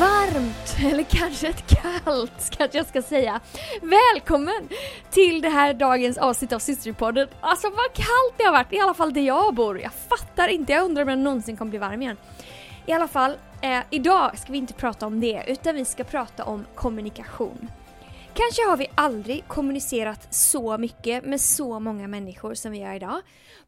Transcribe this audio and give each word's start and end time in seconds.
varmt, 0.00 0.76
eller 0.92 1.02
kanske 1.02 1.48
ett 1.48 1.66
kallt 1.66 2.50
kanske 2.50 2.78
jag 2.78 2.86
ska 2.86 3.02
säga. 3.02 3.40
Välkommen 3.82 4.68
till 5.10 5.42
det 5.42 5.48
här 5.48 5.74
dagens 5.74 6.18
avsnitt 6.18 6.52
av 6.52 6.58
Systerpodden. 6.58 7.28
Alltså 7.40 7.68
vad 7.68 7.92
kallt 7.92 8.34
det 8.36 8.44
har 8.44 8.52
varit, 8.52 8.72
i 8.72 8.80
alla 8.80 8.94
fall 8.94 9.12
där 9.12 9.20
jag 9.20 9.54
bor. 9.54 9.80
Jag 9.80 9.92
fattar 9.92 10.48
inte, 10.48 10.72
jag 10.72 10.84
undrar 10.84 11.02
om 11.02 11.08
jag 11.08 11.18
någonsin 11.18 11.56
kommer 11.56 11.70
bli 11.70 11.78
varm 11.78 12.02
igen. 12.02 12.16
I 12.86 12.92
alla 12.92 13.08
fall, 13.08 13.36
eh, 13.60 13.80
idag 13.90 14.38
ska 14.38 14.52
vi 14.52 14.58
inte 14.58 14.74
prata 14.74 15.06
om 15.06 15.20
det, 15.20 15.44
utan 15.46 15.74
vi 15.74 15.84
ska 15.84 16.04
prata 16.04 16.44
om 16.44 16.64
kommunikation. 16.74 17.68
Kanske 18.36 18.62
har 18.62 18.76
vi 18.76 18.90
aldrig 18.94 19.44
kommunicerat 19.48 20.34
så 20.34 20.78
mycket 20.78 21.24
med 21.24 21.40
så 21.40 21.80
många 21.80 22.08
människor 22.08 22.54
som 22.54 22.72
vi 22.72 22.78
gör 22.78 22.94
idag. 22.94 23.20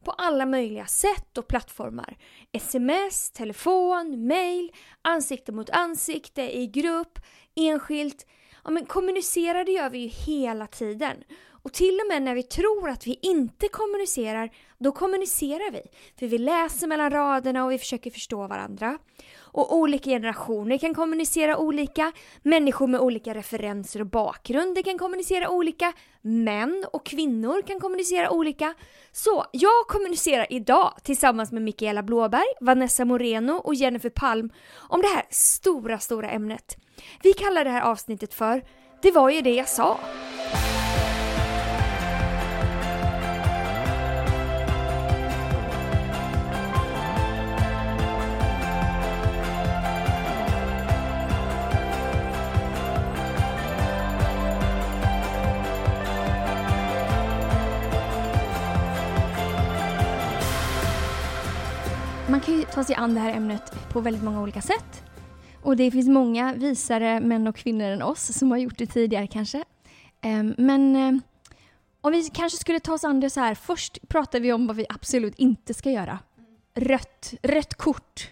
På 0.03 0.11
alla 0.11 0.45
möjliga 0.45 0.85
sätt 0.85 1.37
och 1.37 1.47
plattformar. 1.47 2.17
Sms, 2.51 3.31
telefon, 3.31 4.27
mail, 4.27 4.71
ansikte 5.01 5.51
mot 5.51 5.69
ansikte, 5.69 6.57
i 6.57 6.67
grupp, 6.67 7.19
enskilt. 7.55 8.25
Ja, 8.63 8.69
men 8.69 8.85
kommunicerar 8.85 9.65
det 9.65 9.71
gör 9.71 9.89
vi 9.89 9.97
ju 9.97 10.07
hela 10.07 10.67
tiden. 10.67 11.17
Och 11.67 11.73
till 11.73 11.99
och 11.99 12.07
med 12.07 12.21
när 12.21 12.35
vi 12.35 12.43
tror 12.43 12.89
att 12.89 13.07
vi 13.07 13.19
inte 13.21 13.67
kommunicerar, 13.67 14.49
då 14.77 14.91
kommunicerar 14.91 15.71
vi. 15.71 15.81
För 16.19 16.27
vi 16.27 16.37
läser 16.37 16.87
mellan 16.87 17.11
raderna 17.11 17.65
och 17.65 17.71
vi 17.71 17.77
försöker 17.77 18.11
förstå 18.11 18.47
varandra. 18.47 18.97
Och 19.39 19.75
olika 19.75 20.09
generationer 20.09 20.77
kan 20.77 20.93
kommunicera 20.93 21.57
olika, 21.57 22.11
människor 22.43 22.87
med 22.87 22.99
olika 22.99 23.33
referenser 23.33 23.99
och 23.99 24.07
bakgrunder 24.07 24.81
kan 24.81 24.97
kommunicera 24.97 25.49
olika, 25.49 25.93
män 26.21 26.85
och 26.93 27.05
kvinnor 27.05 27.61
kan 27.61 27.79
kommunicera 27.79 28.31
olika. 28.31 28.73
Så 29.11 29.45
jag 29.51 29.87
kommunicerar 29.87 30.47
idag 30.49 30.93
tillsammans 31.03 31.51
med 31.51 31.61
Mikaela 31.61 32.03
Blåberg, 32.03 32.47
Vanessa 32.61 33.05
Moreno 33.05 33.53
och 33.53 33.75
Jennifer 33.75 34.09
Palm 34.09 34.49
om 34.77 35.01
det 35.01 35.07
här 35.07 35.25
stora, 35.29 35.99
stora 35.99 36.29
ämnet. 36.29 36.77
Vi 37.23 37.33
kallar 37.33 37.63
det 37.63 37.71
här 37.71 37.81
avsnittet 37.81 38.33
för 38.33 38.63
Det 39.01 39.11
var 39.11 39.29
ju 39.29 39.41
det 39.41 39.55
jag 39.55 39.69
sa. 39.69 39.99
Tar 62.77 62.83
sig 62.83 62.95
an 62.95 63.13
det 63.13 63.19
här 63.19 63.33
ämnet 63.33 63.89
på 63.89 64.01
väldigt 64.01 64.23
många 64.23 64.41
olika 64.41 64.61
sätt. 64.61 65.03
Och 65.61 65.77
det 65.77 65.91
finns 65.91 66.07
många 66.07 66.53
visare 66.53 67.19
män 67.19 67.47
och 67.47 67.55
kvinnor 67.55 67.85
än 67.85 68.01
oss 68.01 68.37
som 68.37 68.51
har 68.51 68.57
gjort 68.57 68.77
det 68.77 68.85
tidigare 68.85 69.27
kanske. 69.27 69.63
Ehm, 70.21 70.55
men 70.57 70.95
eh, 70.95 71.21
om 72.01 72.11
vi 72.11 72.29
kanske 72.33 72.59
skulle 72.59 72.79
ta 72.79 72.93
oss 72.93 73.03
an 73.03 73.19
det 73.19 73.29
så 73.29 73.39
här. 73.39 73.55
Först 73.55 74.07
pratar 74.07 74.39
vi 74.39 74.53
om 74.53 74.67
vad 74.67 74.75
vi 74.75 74.85
absolut 74.89 75.35
inte 75.35 75.73
ska 75.73 75.91
göra. 75.91 76.19
Rött, 76.75 77.33
rött 77.41 77.73
kort. 77.73 78.29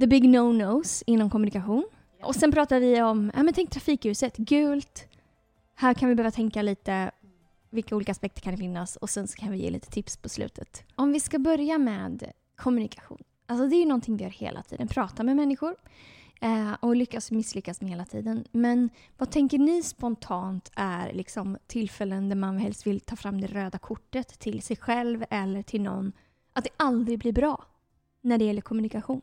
The 0.00 0.06
big 0.06 0.24
no-nos 0.24 1.02
inom 1.06 1.30
kommunikation. 1.30 1.84
Och 2.22 2.34
sen 2.34 2.52
pratar 2.52 2.80
vi 2.80 3.02
om, 3.02 3.32
ja 3.34 3.42
men 3.42 3.54
tänk 3.54 3.70
trafikljuset, 3.70 4.36
gult. 4.36 5.06
Här 5.74 5.94
kan 5.94 6.08
vi 6.08 6.14
behöva 6.14 6.30
tänka 6.30 6.62
lite 6.62 7.10
vilka 7.70 7.96
olika 7.96 8.12
aspekter 8.12 8.40
kan 8.40 8.52
det 8.52 8.58
finnas 8.58 8.96
och 8.96 9.10
sen 9.10 9.28
så 9.28 9.36
kan 9.36 9.52
vi 9.52 9.58
ge 9.58 9.70
lite 9.70 9.90
tips 9.90 10.16
på 10.16 10.28
slutet. 10.28 10.84
Om 10.94 11.12
vi 11.12 11.20
ska 11.20 11.38
börja 11.38 11.78
med 11.78 12.32
kommunikation. 12.56 13.22
Alltså 13.52 13.68
det 13.68 13.76
är 13.76 13.80
ju 13.80 13.86
någonting 13.86 14.16
vi 14.16 14.24
gör 14.24 14.30
hela 14.30 14.62
tiden, 14.62 14.88
prata 14.88 15.22
med 15.22 15.36
människor 15.36 15.76
eh, 16.40 16.72
och 16.80 16.96
lyckas 16.96 17.30
och 17.30 17.36
misslyckas 17.36 17.80
med 17.80 17.90
hela 17.90 18.04
tiden. 18.04 18.44
Men 18.52 18.90
vad 19.18 19.30
tänker 19.30 19.58
ni 19.58 19.82
spontant 19.82 20.70
är 20.76 21.12
liksom 21.12 21.58
tillfällen 21.66 22.28
där 22.28 22.36
man 22.36 22.58
helst 22.58 22.86
vill 22.86 23.00
ta 23.00 23.16
fram 23.16 23.40
det 23.40 23.46
röda 23.46 23.78
kortet 23.78 24.38
till 24.38 24.62
sig 24.62 24.76
själv 24.76 25.24
eller 25.30 25.62
till 25.62 25.82
någon? 25.82 26.12
Att 26.52 26.64
det 26.64 26.70
aldrig 26.76 27.18
blir 27.18 27.32
bra 27.32 27.64
när 28.20 28.38
det 28.38 28.44
gäller 28.44 28.60
kommunikation. 28.60 29.20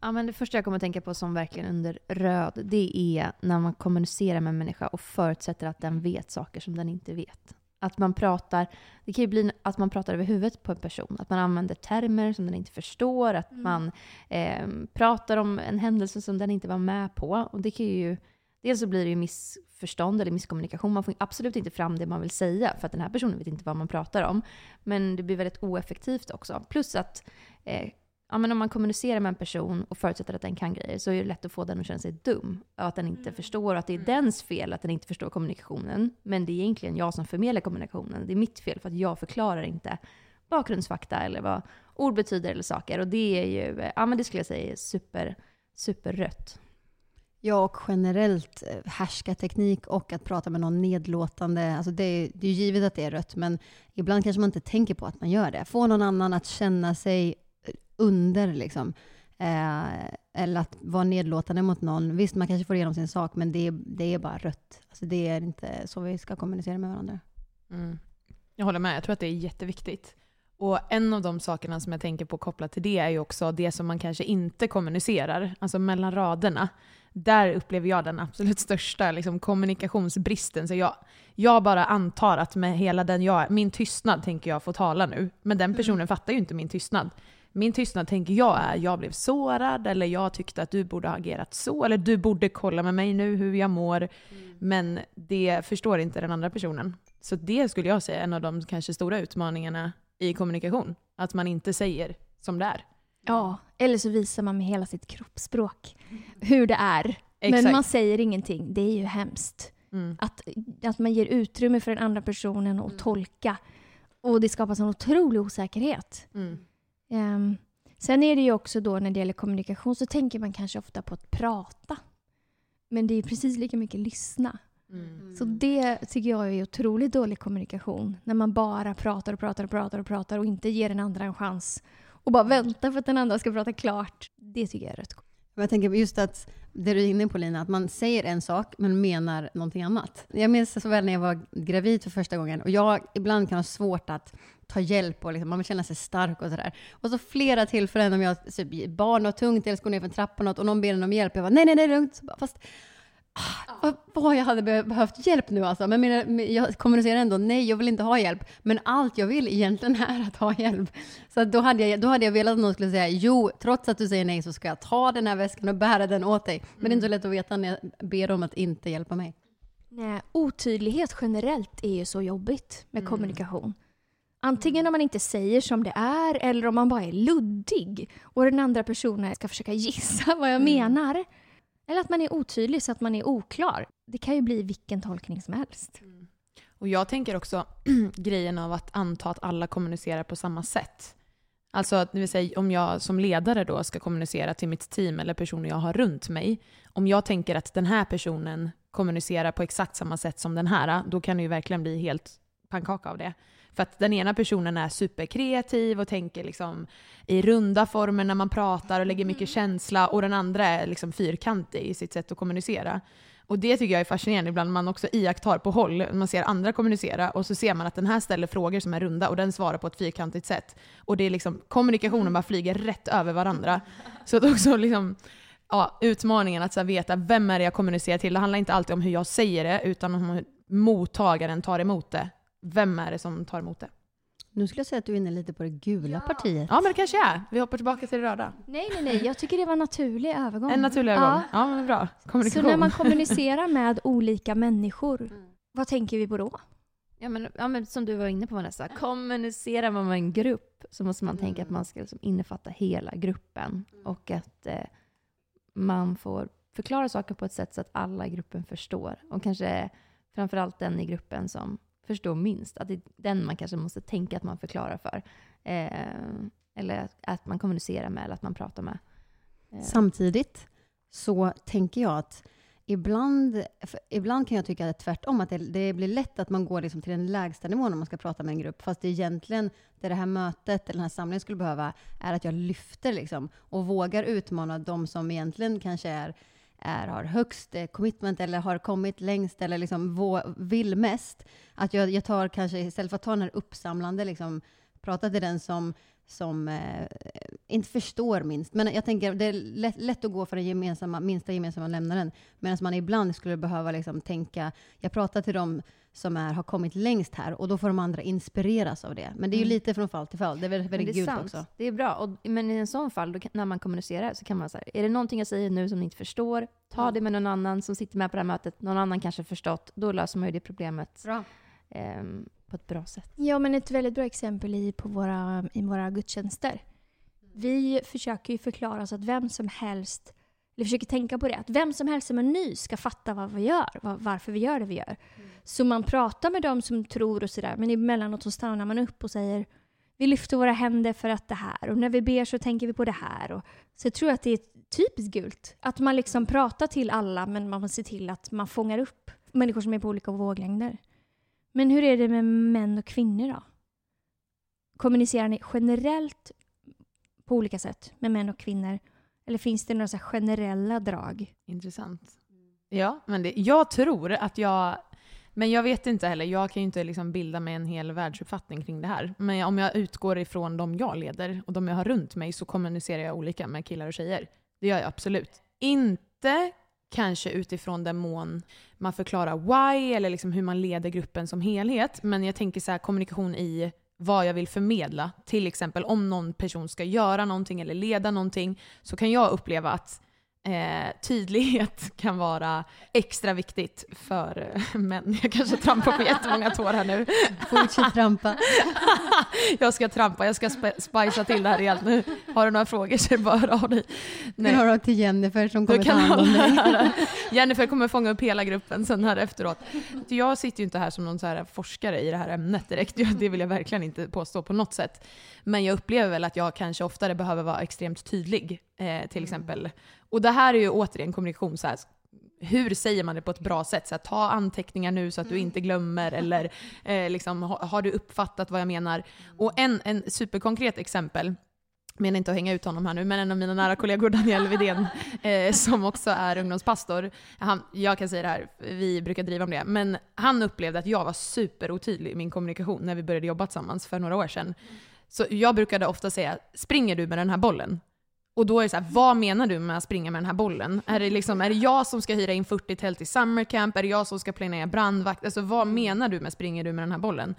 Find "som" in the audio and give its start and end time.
1.14-1.34, 6.60-6.76, 12.32-12.46, 16.22-16.38, 37.14-37.24, 71.80-71.92, 73.72-73.86, 102.40-102.58, 175.60-175.84, 185.42-185.54, 193.02-193.20, 200.38-200.54, 218.80-218.94, 233.18-233.44, 247.86-248.04, 261.48-261.78, 285.06-285.30, 295.60-295.94, 296.30-296.68, 306.12-306.36, 315.88-315.98, 317.82-317.94, 329.48-329.68, 331.92-332.08, 332.26-332.38, 336.82-337.04, 349.80-349.94, 381.46-381.60, 405.68-405.86, 411.10-411.24, 435.72-436.04, 452.06-452.22, 454.26-454.40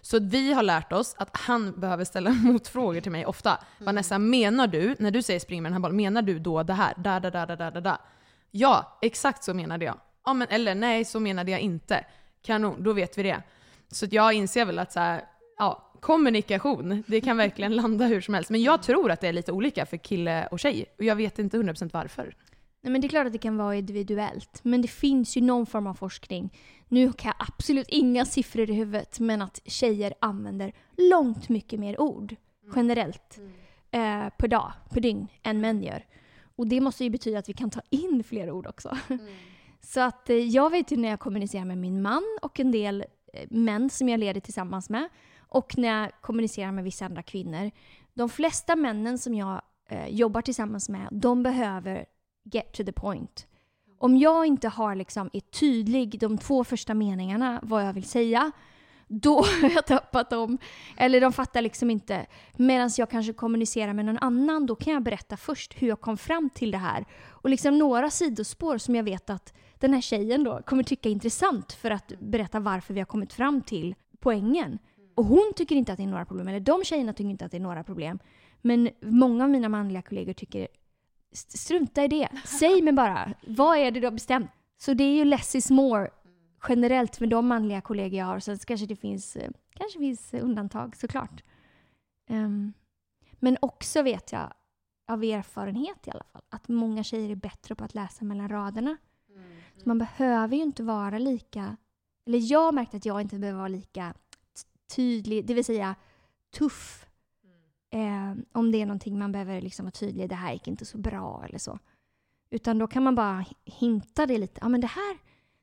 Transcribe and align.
Så 0.00 0.18
vi 0.18 0.52
har 0.52 0.62
lärt 0.62 0.92
oss 0.92 1.14
att 1.18 1.36
han 1.36 1.80
behöver 1.80 2.04
ställa 2.04 2.30
motfrågor 2.44 3.00
till 3.00 3.12
mig 3.12 3.26
ofta. 3.26 3.58
Vanessa, 3.78 4.18
menar 4.18 4.66
du, 4.66 4.96
när 4.98 5.10
du 5.10 5.22
säger 5.22 5.40
spring 5.40 5.62
med 5.62 5.72
den 5.72 5.74
här 5.74 5.80
bollen, 5.80 5.96
menar 5.96 6.22
du 6.22 6.38
då 6.38 6.62
det 6.62 6.72
här? 6.72 6.94
Da, 6.96 7.20
da, 7.20 7.30
da, 7.30 7.46
da, 7.46 7.56
da, 7.56 7.70
da, 7.70 7.80
da. 7.80 7.98
Ja, 8.50 8.98
exakt 9.02 9.44
så 9.44 9.54
menade 9.54 9.84
jag. 9.84 9.98
Ja, 10.24 10.34
men, 10.34 10.48
eller 10.48 10.74
nej, 10.74 11.04
så 11.04 11.20
menade 11.20 11.50
jag 11.50 11.60
inte. 11.60 12.04
Kanon, 12.42 12.82
då 12.82 12.92
vet 12.92 13.18
vi 13.18 13.22
det. 13.22 13.42
Så 13.90 14.06
jag 14.10 14.32
inser 14.32 14.64
väl 14.64 14.78
att 14.78 14.92
så 14.92 15.00
här, 15.00 15.24
ja, 15.58 15.83
kommunikation, 16.04 17.02
det 17.06 17.20
kan 17.20 17.36
verkligen 17.36 17.76
landa 17.76 18.06
hur 18.06 18.20
som 18.20 18.34
helst. 18.34 18.50
Men 18.50 18.62
jag 18.62 18.82
tror 18.82 19.10
att 19.10 19.20
det 19.20 19.28
är 19.28 19.32
lite 19.32 19.52
olika 19.52 19.86
för 19.86 19.96
kille 19.96 20.46
och 20.46 20.60
tjej. 20.60 20.86
Och 20.98 21.04
jag 21.04 21.16
vet 21.16 21.38
inte 21.38 21.56
100% 21.56 21.90
varför. 21.92 22.36
Nej, 22.82 22.92
men 22.92 23.00
det 23.00 23.06
är 23.06 23.08
klart 23.08 23.26
att 23.26 23.32
det 23.32 23.38
kan 23.38 23.56
vara 23.56 23.76
individuellt, 23.76 24.60
men 24.62 24.82
det 24.82 24.88
finns 24.88 25.36
ju 25.36 25.40
någon 25.40 25.66
form 25.66 25.86
av 25.86 25.94
forskning. 25.94 26.52
Nu 26.88 27.12
kan 27.12 27.32
jag 27.38 27.46
absolut 27.48 27.88
inga 27.88 28.24
siffror 28.24 28.70
i 28.70 28.74
huvudet, 28.74 29.20
men 29.20 29.42
att 29.42 29.60
tjejer 29.64 30.14
använder 30.20 30.72
långt 30.96 31.48
mycket 31.48 31.80
mer 31.80 32.00
ord 32.00 32.36
generellt 32.76 33.38
eh, 33.90 34.28
per 34.38 34.48
dag, 34.48 34.72
per 34.90 35.00
dygn, 35.00 35.28
än 35.42 35.60
män 35.60 35.82
gör. 35.82 36.04
Och 36.56 36.66
det 36.66 36.80
måste 36.80 37.04
ju 37.04 37.10
betyda 37.10 37.38
att 37.38 37.48
vi 37.48 37.52
kan 37.52 37.70
ta 37.70 37.80
in 37.90 38.24
fler 38.24 38.50
ord 38.50 38.66
också. 38.66 38.98
Så 39.80 40.00
att 40.00 40.30
eh, 40.30 40.36
jag 40.36 40.70
vet 40.70 40.92
ju 40.92 40.96
när 40.96 41.08
jag 41.08 41.20
kommunicerar 41.20 41.64
med 41.64 41.78
min 41.78 42.02
man 42.02 42.38
och 42.42 42.60
en 42.60 42.72
del 42.72 43.04
eh, 43.32 43.46
män 43.50 43.90
som 43.90 44.08
jag 44.08 44.20
leder 44.20 44.40
tillsammans 44.40 44.90
med 44.90 45.08
och 45.54 45.78
när 45.78 46.00
jag 46.00 46.10
kommunicerar 46.20 46.72
med 46.72 46.84
vissa 46.84 47.04
andra 47.04 47.22
kvinnor. 47.22 47.70
De 48.14 48.28
flesta 48.28 48.76
männen 48.76 49.18
som 49.18 49.34
jag 49.34 49.62
eh, 49.88 50.08
jobbar 50.08 50.42
tillsammans 50.42 50.88
med, 50.88 51.08
de 51.10 51.42
behöver 51.42 52.06
get 52.44 52.72
to 52.72 52.84
the 52.84 52.92
point. 52.92 53.46
Om 53.98 54.16
jag 54.16 54.46
inte 54.46 54.68
har 54.68 54.94
liksom, 54.94 55.30
är 55.32 55.40
tydlig 55.40 56.20
de 56.20 56.38
två 56.38 56.64
första 56.64 56.94
meningarna 56.94 57.60
vad 57.62 57.86
jag 57.86 57.92
vill 57.92 58.04
säga, 58.04 58.52
då 59.06 59.36
har 59.62 59.70
jag 59.70 59.86
tappat 59.86 60.30
dem. 60.30 60.58
Eller 60.96 61.20
de 61.20 61.32
fattar 61.32 61.62
liksom 61.62 61.90
inte. 61.90 62.26
Medan 62.56 62.90
jag 62.96 63.10
kanske 63.10 63.32
kommunicerar 63.32 63.92
med 63.92 64.04
någon 64.04 64.18
annan, 64.18 64.66
då 64.66 64.76
kan 64.76 64.92
jag 64.92 65.02
berätta 65.02 65.36
först 65.36 65.82
hur 65.82 65.88
jag 65.88 66.00
kom 66.00 66.16
fram 66.16 66.50
till 66.50 66.70
det 66.70 66.78
här. 66.78 67.04
Och 67.28 67.50
liksom 67.50 67.78
några 67.78 68.10
sidospår 68.10 68.78
som 68.78 68.94
jag 68.94 69.04
vet 69.04 69.30
att 69.30 69.54
den 69.78 69.94
här 69.94 70.00
tjejen 70.00 70.44
då 70.44 70.62
kommer 70.62 70.82
tycka 70.82 71.08
är 71.08 71.12
intressant 71.12 71.72
för 71.72 71.90
att 71.90 72.12
berätta 72.18 72.60
varför 72.60 72.94
vi 72.94 73.00
har 73.00 73.06
kommit 73.06 73.32
fram 73.32 73.62
till 73.62 73.94
poängen. 74.20 74.78
Och 75.14 75.24
hon 75.24 75.52
tycker 75.56 75.76
inte 75.76 75.92
att 75.92 75.96
det 75.98 76.02
är 76.04 76.08
några 76.08 76.24
problem, 76.24 76.48
eller 76.48 76.60
de 76.60 76.84
tjejerna 76.84 77.12
tycker 77.12 77.30
inte 77.30 77.44
att 77.44 77.50
det 77.50 77.56
är 77.56 77.60
några 77.60 77.84
problem. 77.84 78.18
Men 78.62 78.90
många 79.00 79.44
av 79.44 79.50
mina 79.50 79.68
manliga 79.68 80.02
kollegor 80.02 80.32
tycker 80.32 80.68
"St- 81.32 81.58
strunta 81.58 82.04
i 82.04 82.08
det. 82.08 82.28
Säg 82.44 82.82
mig 82.82 82.92
bara, 82.92 83.34
vad 83.46 83.78
är 83.78 83.90
det 83.90 84.00
du 84.00 84.06
har 84.06 84.12
bestämt? 84.12 84.50
Så 84.76 84.94
det 84.94 85.04
är 85.04 85.14
ju 85.14 85.24
less 85.24 85.54
is 85.54 85.70
more 85.70 86.10
generellt 86.68 87.20
med 87.20 87.28
de 87.28 87.46
manliga 87.46 87.80
kollegor 87.80 88.18
jag 88.18 88.26
har. 88.26 88.40
Sen 88.40 88.58
kanske 88.58 88.86
det 88.86 88.96
finns, 88.96 89.36
kanske 89.70 89.98
finns 89.98 90.34
undantag 90.34 90.96
såklart. 90.96 91.42
Ehm, 92.30 92.72
men 93.32 93.56
också 93.62 94.02
vet 94.02 94.32
jag 94.32 94.52
av 95.08 95.24
erfarenhet 95.24 96.06
i 96.06 96.10
alla 96.10 96.24
fall 96.32 96.42
att 96.48 96.68
många 96.68 97.04
tjejer 97.04 97.30
är 97.30 97.34
bättre 97.36 97.74
på 97.74 97.84
att 97.84 97.94
läsa 97.94 98.24
mellan 98.24 98.48
raderna. 98.48 98.96
Så 99.76 99.88
man 99.88 99.98
behöver 99.98 100.56
ju 100.56 100.62
inte 100.62 100.82
vara 100.82 101.18
lika, 101.18 101.76
eller 102.26 102.52
jag 102.52 102.60
har 102.64 102.72
märkt 102.72 102.94
att 102.94 103.06
jag 103.06 103.20
inte 103.20 103.38
behöver 103.38 103.58
vara 103.58 103.68
lika 103.68 104.14
tydlig, 104.88 105.46
det 105.46 105.54
vill 105.54 105.64
säga 105.64 105.94
tuff. 106.54 107.06
Eh, 107.90 108.34
om 108.52 108.72
det 108.72 108.82
är 108.82 108.86
någonting 108.86 109.18
man 109.18 109.32
behöver 109.32 109.60
liksom 109.60 109.84
vara 109.84 109.90
tydlig, 109.90 110.28
det 110.28 110.34
här 110.34 110.52
gick 110.52 110.68
inte 110.68 110.84
så 110.84 110.98
bra 110.98 111.44
eller 111.48 111.58
så. 111.58 111.78
Utan 112.50 112.78
då 112.78 112.86
kan 112.86 113.02
man 113.02 113.14
bara 113.14 113.44
hinta 113.64 114.26
det 114.26 114.38
lite. 114.38 114.60
Ja 114.62 114.68
men 114.68 114.80
det 114.80 114.86
här, 114.86 115.18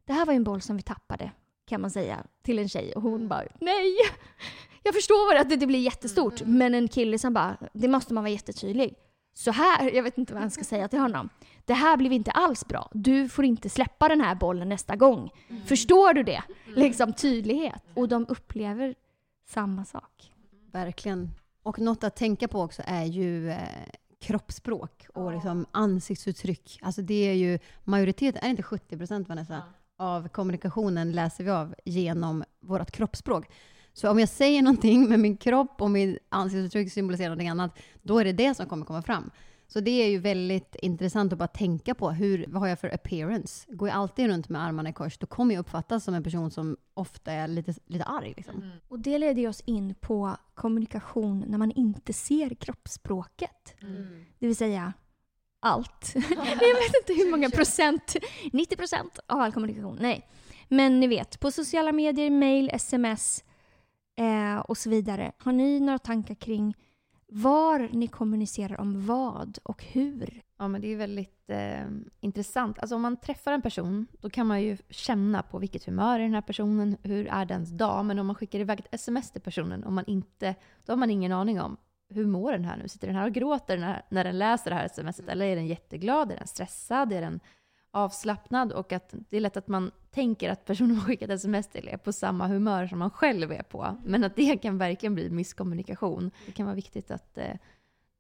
det 0.06 0.14
här 0.14 0.26
var 0.26 0.34
ju 0.34 0.38
en 0.38 0.44
boll 0.44 0.62
som 0.62 0.76
vi 0.76 0.82
tappade, 0.82 1.32
kan 1.66 1.82
man 1.82 1.92
säga 1.92 2.24
till 2.42 2.60
en 2.60 2.70
tjej. 2.70 2.94
Och 2.96 3.02
hon 3.02 3.28
bara, 3.28 3.44
nej! 3.60 3.96
Jag 4.84 4.94
förstår 4.94 5.36
att 5.36 5.50
det, 5.50 5.56
det 5.56 5.68
blir 5.68 5.80
jättestort, 5.80 6.42
men 6.46 6.74
en 6.76 6.88
kille 6.88 7.20
som 7.20 7.34
bara, 7.34 7.58
det 7.74 7.88
måste 7.88 8.14
man 8.14 8.24
vara 8.24 8.32
jättetydlig. 8.32 8.96
Så 9.34 9.52
här, 9.52 9.92
jag 9.92 10.04
vet 10.04 10.18
inte 10.18 10.34
vad 10.34 10.44
jag 10.44 10.52
ska 10.52 10.64
säga 10.64 10.88
till 10.88 11.00
honom. 11.00 11.30
Det 11.66 11.74
här 11.74 11.98
blev 11.98 12.12
inte 12.12 12.32
alls 12.32 12.68
bra. 12.68 12.90
Du 12.94 13.30
får 13.30 13.46
inte 13.46 13.70
släppa 13.70 14.08
den 14.08 14.22
här 14.22 14.36
bollen 14.36 14.70
nästa 14.70 14.96
gång. 14.96 15.30
Förstår 15.66 16.14
du 16.14 16.24
det? 16.24 16.44
Liksom 16.76 17.14
tydlighet. 17.14 17.84
Och 17.94 18.08
de 18.08 18.26
upplever 18.30 18.96
samma 19.46 19.86
sak. 19.86 20.34
Verkligen. 20.72 21.32
Och 21.64 21.80
något 21.80 22.04
att 22.04 22.16
tänka 22.16 22.48
på 22.48 22.62
också 22.62 22.82
är 22.86 23.06
ju 23.06 23.50
eh, 23.50 23.58
kroppsspråk 24.22 25.08
och 25.14 25.34
liksom 25.34 25.66
ansiktsuttryck. 25.72 26.80
Alltså 26.82 27.02
det 27.02 27.30
är 27.30 27.34
ju 27.34 27.60
majoriteten, 27.84 28.40
är 28.42 28.48
det 28.48 28.50
inte 28.50 28.64
70 28.64 28.98
procent 28.98 29.30
Vanessa, 29.30 29.64
av 29.98 30.28
kommunikationen 30.28 31.12
läser 31.12 31.44
vi 31.44 31.50
av 31.50 31.76
genom 31.86 32.44
vårt 32.60 32.92
kroppsspråk. 32.92 33.46
Så 33.94 34.12
om 34.12 34.20
jag 34.20 34.30
säger 34.30 34.62
någonting 34.62 35.10
med 35.10 35.20
min 35.20 35.38
kropp 35.38 35.82
och 35.82 35.92
min 35.92 36.18
ansiktsuttryck 36.30 36.92
symboliserar 36.92 37.30
någonting 37.30 37.50
annat, 37.50 37.80
då 38.02 38.20
är 38.20 38.26
det 38.26 38.34
det 38.34 38.56
som 38.56 38.66
kommer 38.66 38.86
komma 38.86 39.02
fram. 39.02 39.32
Så 39.74 39.80
det 39.80 39.92
är 39.92 40.10
ju 40.10 40.20
väldigt 40.20 40.76
intressant 40.76 41.34
att 41.34 41.40
bara 41.40 41.48
tänka 41.48 41.96
på. 41.96 42.12
Hur, 42.12 42.46
vad 42.48 42.62
har 42.62 42.68
jag 42.68 42.80
för 42.80 42.94
appearance? 42.94 43.66
Går 43.74 43.88
jag 43.88 43.98
alltid 43.98 44.28
runt 44.28 44.50
med 44.50 44.64
armarna 44.64 44.90
i 44.90 44.94
kors, 44.94 45.18
då 45.18 45.28
kommer 45.28 45.56
jag 45.56 45.62
uppfattas 45.62 46.04
som 46.04 46.14
en 46.14 46.24
person 46.24 46.52
som 46.52 46.78
ofta 46.94 47.32
är 47.32 47.48
lite, 47.48 47.74
lite 47.86 48.04
arg. 48.04 48.34
Liksom. 48.38 48.72
Och 48.88 49.00
det 49.00 49.18
leder 49.18 49.48
oss 49.48 49.62
in 49.66 49.96
på 49.96 50.38
kommunikation 50.54 51.46
när 51.48 51.58
man 51.58 51.72
inte 51.72 52.14
ser 52.14 52.50
kroppsspråket. 52.50 53.76
Det 54.40 54.48
vill 54.48 54.56
säga 54.56 54.94
allt. 55.60 56.14
jag 56.16 56.76
vet 56.76 56.96
inte 57.02 57.14
hur 57.14 57.32
många 57.32 57.50
procent, 57.50 58.16
90 58.54 58.78
procent 58.78 59.20
av 59.28 59.40
all 59.40 59.52
kommunikation. 59.52 59.98
Nej. 60.02 60.28
Men 60.68 61.00
ni 61.00 61.08
vet, 61.08 61.40
på 61.40 61.52
sociala 61.52 61.92
medier, 61.92 62.30
mail, 62.30 62.70
sms 62.74 63.44
eh, 64.18 64.60
och 64.60 64.78
så 64.78 64.90
vidare. 64.90 65.32
Har 65.38 65.52
ni 65.52 65.80
några 65.80 66.00
tankar 66.00 66.36
kring 66.36 66.76
var 67.34 67.90
ni 67.92 68.08
kommunicerar 68.08 68.80
om 68.80 69.06
vad 69.06 69.58
och 69.64 69.84
hur? 69.84 70.42
Ja, 70.58 70.68
men 70.68 70.82
det 70.82 70.88
är 70.88 70.96
väldigt 70.96 71.50
eh, 71.50 71.88
intressant. 72.20 72.80
Alltså 72.80 72.96
om 72.96 73.02
man 73.02 73.18
träffar 73.18 73.54
en 73.54 73.62
person, 73.62 74.08
då 74.22 74.30
kan 74.30 74.48
man 74.48 74.62
ju 74.62 74.78
känna 74.90 75.44
på 75.44 75.60
vilket 75.60 75.86
humör 75.86 76.20
är 76.20 76.24
den 76.24 76.34
här 76.34 76.42
personen, 76.42 76.98
hur 77.04 77.28
är 77.28 77.46
dens 77.46 77.70
dag. 77.70 78.06
Men 78.06 78.20
om 78.20 78.28
man 78.28 78.36
skickar 78.36 78.60
iväg 78.60 78.80
ett 78.80 78.94
sms 78.94 79.32
till 79.32 79.42
personen, 79.42 79.84
om 79.84 79.94
man 79.94 80.06
inte, 80.08 80.56
då 80.86 80.92
har 80.92 80.98
man 80.98 81.10
ingen 81.10 81.32
aning 81.32 81.62
om 81.62 81.78
hur 82.10 82.26
mår 82.26 82.52
den 82.52 82.66
här 82.66 82.78
nu? 82.78 82.88
Sitter 82.88 83.08
den 83.08 83.16
här 83.16 83.28
och 83.28 83.34
gråter 83.34 83.78
när, 83.78 84.06
när 84.10 84.24
den 84.24 84.38
läser 84.38 84.70
det 84.70 84.76
här 84.76 84.88
smset? 84.88 85.30
Eller 85.30 85.46
är 85.46 85.56
den 85.56 85.68
jätteglad? 85.68 86.32
Är 86.32 86.38
den 86.38 86.48
stressad? 86.48 87.14
Är 87.14 87.22
den 87.22 87.40
avslappnad? 87.92 88.72
Och 88.72 88.94
att 88.94 89.14
det 89.30 89.38
är 89.38 89.42
lätt 89.42 89.58
att 89.58 89.68
man 89.68 89.92
tänker 90.12 90.50
att 90.50 90.66
personen 90.66 90.96
man 90.96 91.06
skickat 91.06 91.30
sms 91.30 91.68
till 91.68 91.88
är 91.88 91.98
på 91.98 92.14
samma 92.14 92.48
humör 92.48 92.88
som 92.88 93.00
man 93.00 93.10
själv 93.10 93.52
är 93.52 93.64
på. 93.64 93.98
Men 94.06 94.24
att 94.24 94.36
det 94.36 94.62
kan 94.62 94.78
verkligen 94.78 95.16
bli 95.16 95.30
misskommunikation. 95.30 96.32
Det 96.46 96.52
kan 96.52 96.66
vara 96.66 96.76
viktigt 96.76 97.12
att 97.12 97.38
eh, 97.38 97.56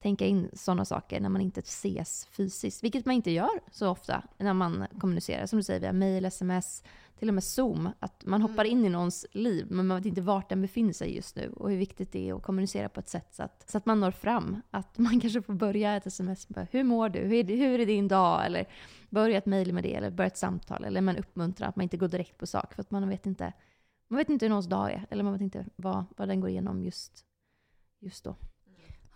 tänka 0.01 0.25
in 0.25 0.49
sådana 0.53 0.85
saker 0.85 1.19
när 1.19 1.29
man 1.29 1.41
inte 1.41 1.59
ses 1.59 2.25
fysiskt. 2.31 2.83
Vilket 2.83 3.05
man 3.05 3.15
inte 3.15 3.31
gör 3.31 3.59
så 3.71 3.89
ofta 3.89 4.23
när 4.37 4.53
man 4.53 4.87
kommunicerar. 4.99 5.45
Som 5.45 5.57
du 5.57 5.63
säger, 5.63 5.79
via 5.79 5.93
mail, 5.93 6.25
sms, 6.25 6.83
till 7.19 7.27
och 7.27 7.33
med 7.33 7.43
Zoom. 7.43 7.89
Att 7.99 8.25
man 8.25 8.41
hoppar 8.41 8.65
in 8.65 8.85
i 8.85 8.89
någons 8.89 9.25
liv, 9.31 9.65
men 9.69 9.87
man 9.87 9.97
vet 9.97 10.05
inte 10.05 10.21
vart 10.21 10.49
den 10.49 10.61
befinner 10.61 10.93
sig 10.93 11.15
just 11.15 11.35
nu. 11.35 11.49
Och 11.49 11.69
hur 11.71 11.77
viktigt 11.77 12.11
det 12.11 12.29
är 12.29 12.33
att 12.33 12.43
kommunicera 12.43 12.89
på 12.89 12.99
ett 12.99 13.09
sätt 13.09 13.27
så 13.33 13.43
att, 13.43 13.69
så 13.69 13.77
att 13.77 13.85
man 13.85 13.99
når 13.99 14.11
fram. 14.11 14.61
Att 14.71 14.97
man 14.97 15.19
kanske 15.21 15.41
får 15.41 15.53
börja 15.53 15.95
ett 15.95 16.05
sms 16.07 16.49
med 16.49 16.67
hur 16.71 16.83
mår 16.83 17.09
du? 17.09 17.19
Hur 17.19 17.33
är, 17.33 17.43
det- 17.43 17.55
hur 17.55 17.79
är 17.79 17.85
din 17.85 18.07
dag? 18.07 18.45
Eller 18.45 18.67
börja 19.09 19.37
ett 19.37 19.45
mail 19.45 19.73
med 19.73 19.83
det, 19.83 19.95
eller 19.95 20.09
börja 20.11 20.27
ett 20.27 20.37
samtal. 20.37 20.85
Eller 20.85 21.01
man 21.01 21.17
uppmuntrar 21.17 21.67
att 21.67 21.75
man 21.75 21.83
inte 21.83 21.97
går 21.97 22.07
direkt 22.07 22.37
på 22.37 22.47
sak. 22.47 22.73
För 22.73 22.81
att 22.81 22.91
man 22.91 23.09
vet 23.09 23.25
inte, 23.25 23.53
man 24.07 24.17
vet 24.17 24.29
inte 24.29 24.45
hur 24.45 24.49
någons 24.49 24.67
dag 24.69 24.91
är. 24.91 25.05
Eller 25.09 25.23
man 25.23 25.33
vet 25.33 25.41
inte 25.41 25.65
vad, 25.75 26.05
vad 26.17 26.27
den 26.27 26.39
går 26.41 26.49
igenom 26.49 26.83
just, 26.83 27.25
just 27.99 28.23
då. 28.23 28.35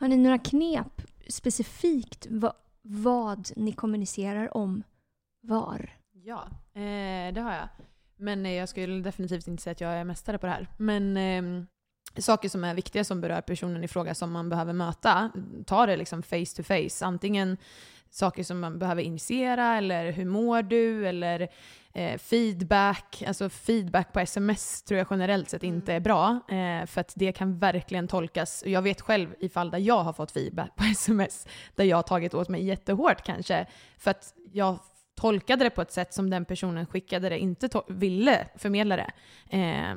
Har 0.05 0.09
ni 0.09 0.17
några 0.17 0.37
knep 0.37 1.01
specifikt 1.27 2.27
va, 2.29 2.53
vad 2.81 3.49
ni 3.55 3.71
kommunicerar 3.71 4.57
om 4.57 4.83
var? 5.41 5.89
Ja, 6.11 6.47
eh, 6.73 7.33
det 7.33 7.41
har 7.41 7.53
jag. 7.53 7.67
Men 8.15 8.45
eh, 8.45 8.51
jag 8.51 8.69
skulle 8.69 9.03
definitivt 9.03 9.47
inte 9.47 9.63
säga 9.63 9.71
att 9.71 9.81
jag 9.81 9.91
är 9.93 10.03
mästare 10.03 10.37
på 10.37 10.45
det 10.45 10.51
här. 10.51 10.67
Men 10.77 11.17
eh, 11.17 11.65
saker 12.17 12.49
som 12.49 12.63
är 12.63 12.73
viktiga 12.73 13.03
som 13.03 13.21
berör 13.21 13.41
personen 13.41 13.83
i 13.83 13.87
fråga 13.87 14.15
som 14.15 14.31
man 14.31 14.49
behöver 14.49 14.73
möta, 14.73 15.31
ta 15.65 15.85
det 15.85 15.97
liksom 15.97 16.23
face 16.23 16.55
to 16.55 16.63
face. 16.63 17.05
Antingen 17.05 17.57
saker 18.15 18.43
som 18.43 18.59
man 18.59 18.79
behöver 18.79 19.01
initiera, 19.01 19.77
eller 19.77 20.11
hur 20.11 20.25
mår 20.25 20.61
du, 20.61 21.07
eller 21.07 21.47
eh, 21.93 22.17
feedback. 22.17 23.23
Alltså 23.27 23.49
feedback 23.49 24.13
på 24.13 24.19
sms 24.19 24.81
tror 24.81 24.97
jag 24.97 25.07
generellt 25.09 25.49
sett 25.49 25.63
inte 25.63 25.93
är 25.93 25.99
bra, 25.99 26.39
eh, 26.49 26.85
för 26.85 27.01
att 27.01 27.13
det 27.15 27.31
kan 27.31 27.59
verkligen 27.59 28.07
tolkas. 28.07 28.63
Jag 28.65 28.81
vet 28.81 29.01
själv 29.01 29.35
i 29.39 29.49
fall 29.49 29.71
där 29.71 29.79
jag 29.79 30.03
har 30.03 30.13
fått 30.13 30.31
feedback 30.31 30.75
på 30.75 30.83
sms, 30.91 31.47
där 31.75 31.83
jag 31.83 31.97
har 31.97 32.03
tagit 32.03 32.33
åt 32.33 32.49
mig 32.49 32.65
jättehårt 32.65 33.21
kanske, 33.21 33.65
för 33.97 34.11
att 34.11 34.33
jag 34.51 34.79
tolkade 35.15 35.63
det 35.63 35.69
på 35.69 35.81
ett 35.81 35.91
sätt 35.91 36.13
som 36.13 36.29
den 36.29 36.45
personen 36.45 36.85
skickade 36.85 37.29
det 37.29 37.39
inte 37.39 37.69
ville 37.87 38.47
förmedla 38.55 38.95
det. 38.95 39.11
Eh, 39.57 39.95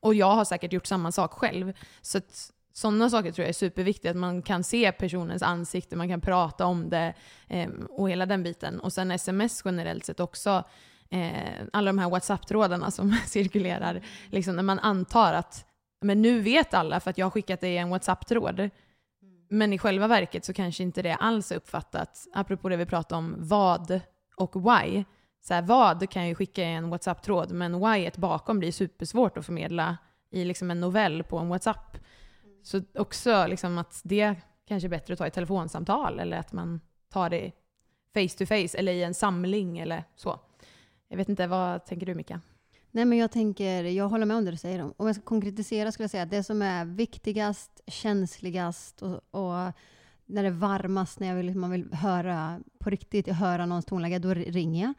och 0.00 0.14
jag 0.14 0.30
har 0.30 0.44
säkert 0.44 0.72
gjort 0.72 0.86
samma 0.86 1.12
sak 1.12 1.32
själv. 1.32 1.72
Så 2.02 2.18
att 2.18 2.50
sådana 2.72 3.10
saker 3.10 3.32
tror 3.32 3.42
jag 3.42 3.48
är 3.48 3.52
superviktigt. 3.52 4.10
Att 4.10 4.16
man 4.16 4.42
kan 4.42 4.64
se 4.64 4.92
personens 4.92 5.42
ansikte, 5.42 5.96
man 5.96 6.08
kan 6.08 6.20
prata 6.20 6.66
om 6.66 6.90
det 6.90 7.14
eh, 7.48 7.68
och 7.90 8.10
hela 8.10 8.26
den 8.26 8.42
biten. 8.42 8.80
Och 8.80 8.92
sen 8.92 9.10
sms 9.10 9.62
generellt 9.64 10.04
sett 10.04 10.20
också. 10.20 10.64
Eh, 11.10 11.66
alla 11.72 11.86
de 11.86 11.98
här 11.98 12.10
WhatsApp-trådarna 12.10 12.90
som 12.90 13.16
cirkulerar. 13.26 14.02
Liksom 14.30 14.56
när 14.56 14.62
man 14.62 14.78
antar 14.78 15.32
att 15.32 15.64
men 16.00 16.22
nu 16.22 16.40
vet 16.40 16.74
alla 16.74 17.00
för 17.00 17.10
att 17.10 17.18
jag 17.18 17.26
har 17.26 17.30
skickat 17.30 17.60
det 17.60 17.68
i 17.68 17.78
en 17.78 17.90
WhatsApp-tråd. 17.90 18.70
Men 19.50 19.72
i 19.72 19.78
själva 19.78 20.06
verket 20.06 20.44
så 20.44 20.52
kanske 20.52 20.82
inte 20.82 21.02
det 21.02 21.14
alls 21.14 21.52
är 21.52 21.56
uppfattat. 21.56 22.26
Apropå 22.32 22.68
det 22.68 22.76
vi 22.76 22.86
pratade 22.86 23.18
om, 23.18 23.34
vad 23.38 24.00
och 24.36 24.56
why. 24.56 25.04
Så 25.40 25.54
här, 25.54 25.62
vad 25.62 26.10
kan 26.10 26.22
jag 26.22 26.28
ju 26.28 26.34
skicka 26.34 26.62
i 26.62 26.74
en 26.74 26.90
WhatsApp-tråd, 26.90 27.52
men 27.52 27.80
why 27.80 28.10
bakom 28.16 28.58
blir 28.58 28.72
supersvårt 28.72 29.38
att 29.38 29.46
förmedla 29.46 29.96
i 30.30 30.44
liksom 30.44 30.70
en 30.70 30.80
novell 30.80 31.22
på 31.22 31.38
en 31.38 31.48
WhatsApp. 31.48 31.98
Så 32.62 32.82
också 32.94 33.46
liksom 33.46 33.78
att 33.78 34.00
det 34.04 34.34
kanske 34.66 34.86
är 34.86 34.90
bättre 34.90 35.12
att 35.12 35.18
ta 35.18 35.26
i 35.26 35.30
telefonsamtal 35.30 36.20
eller 36.20 36.36
att 36.36 36.52
man 36.52 36.80
tar 37.08 37.30
det 37.30 37.52
face 38.14 38.38
to 38.38 38.46
face 38.46 38.78
eller 38.78 38.92
i 38.92 39.02
en 39.02 39.14
samling 39.14 39.78
eller 39.78 40.04
så. 40.16 40.40
Jag 41.08 41.16
vet 41.16 41.28
inte, 41.28 41.46
vad 41.46 41.86
tänker 41.86 42.06
du 42.06 42.14
Mika? 42.14 42.40
Nej, 42.90 43.04
men 43.04 43.18
jag 43.18 43.30
tänker, 43.30 43.84
jag 43.84 44.08
håller 44.08 44.26
med 44.26 44.36
om 44.36 44.44
det 44.44 44.50
du 44.50 44.56
säger. 44.56 44.92
Om 44.96 45.06
jag 45.06 45.16
ska 45.16 45.24
konkretisera 45.24 45.92
skulle 45.92 46.04
jag 46.04 46.10
säga 46.10 46.22
att 46.22 46.30
det 46.30 46.44
som 46.44 46.62
är 46.62 46.84
viktigast, 46.84 47.80
känsligast 47.86 49.02
och, 49.02 49.14
och 49.30 49.72
när 50.26 50.42
det 50.42 50.48
är 50.48 50.50
varmast, 50.50 51.20
när 51.20 51.28
jag 51.28 51.34
vill, 51.34 51.54
man 51.54 51.70
vill 51.70 51.92
höra 51.92 52.60
på 52.78 52.90
riktigt, 52.90 53.28
höra 53.28 53.66
någons 53.66 53.84
tonläge, 53.84 54.18
då 54.18 54.34
ringer 54.34 54.82
jag. 54.82 54.94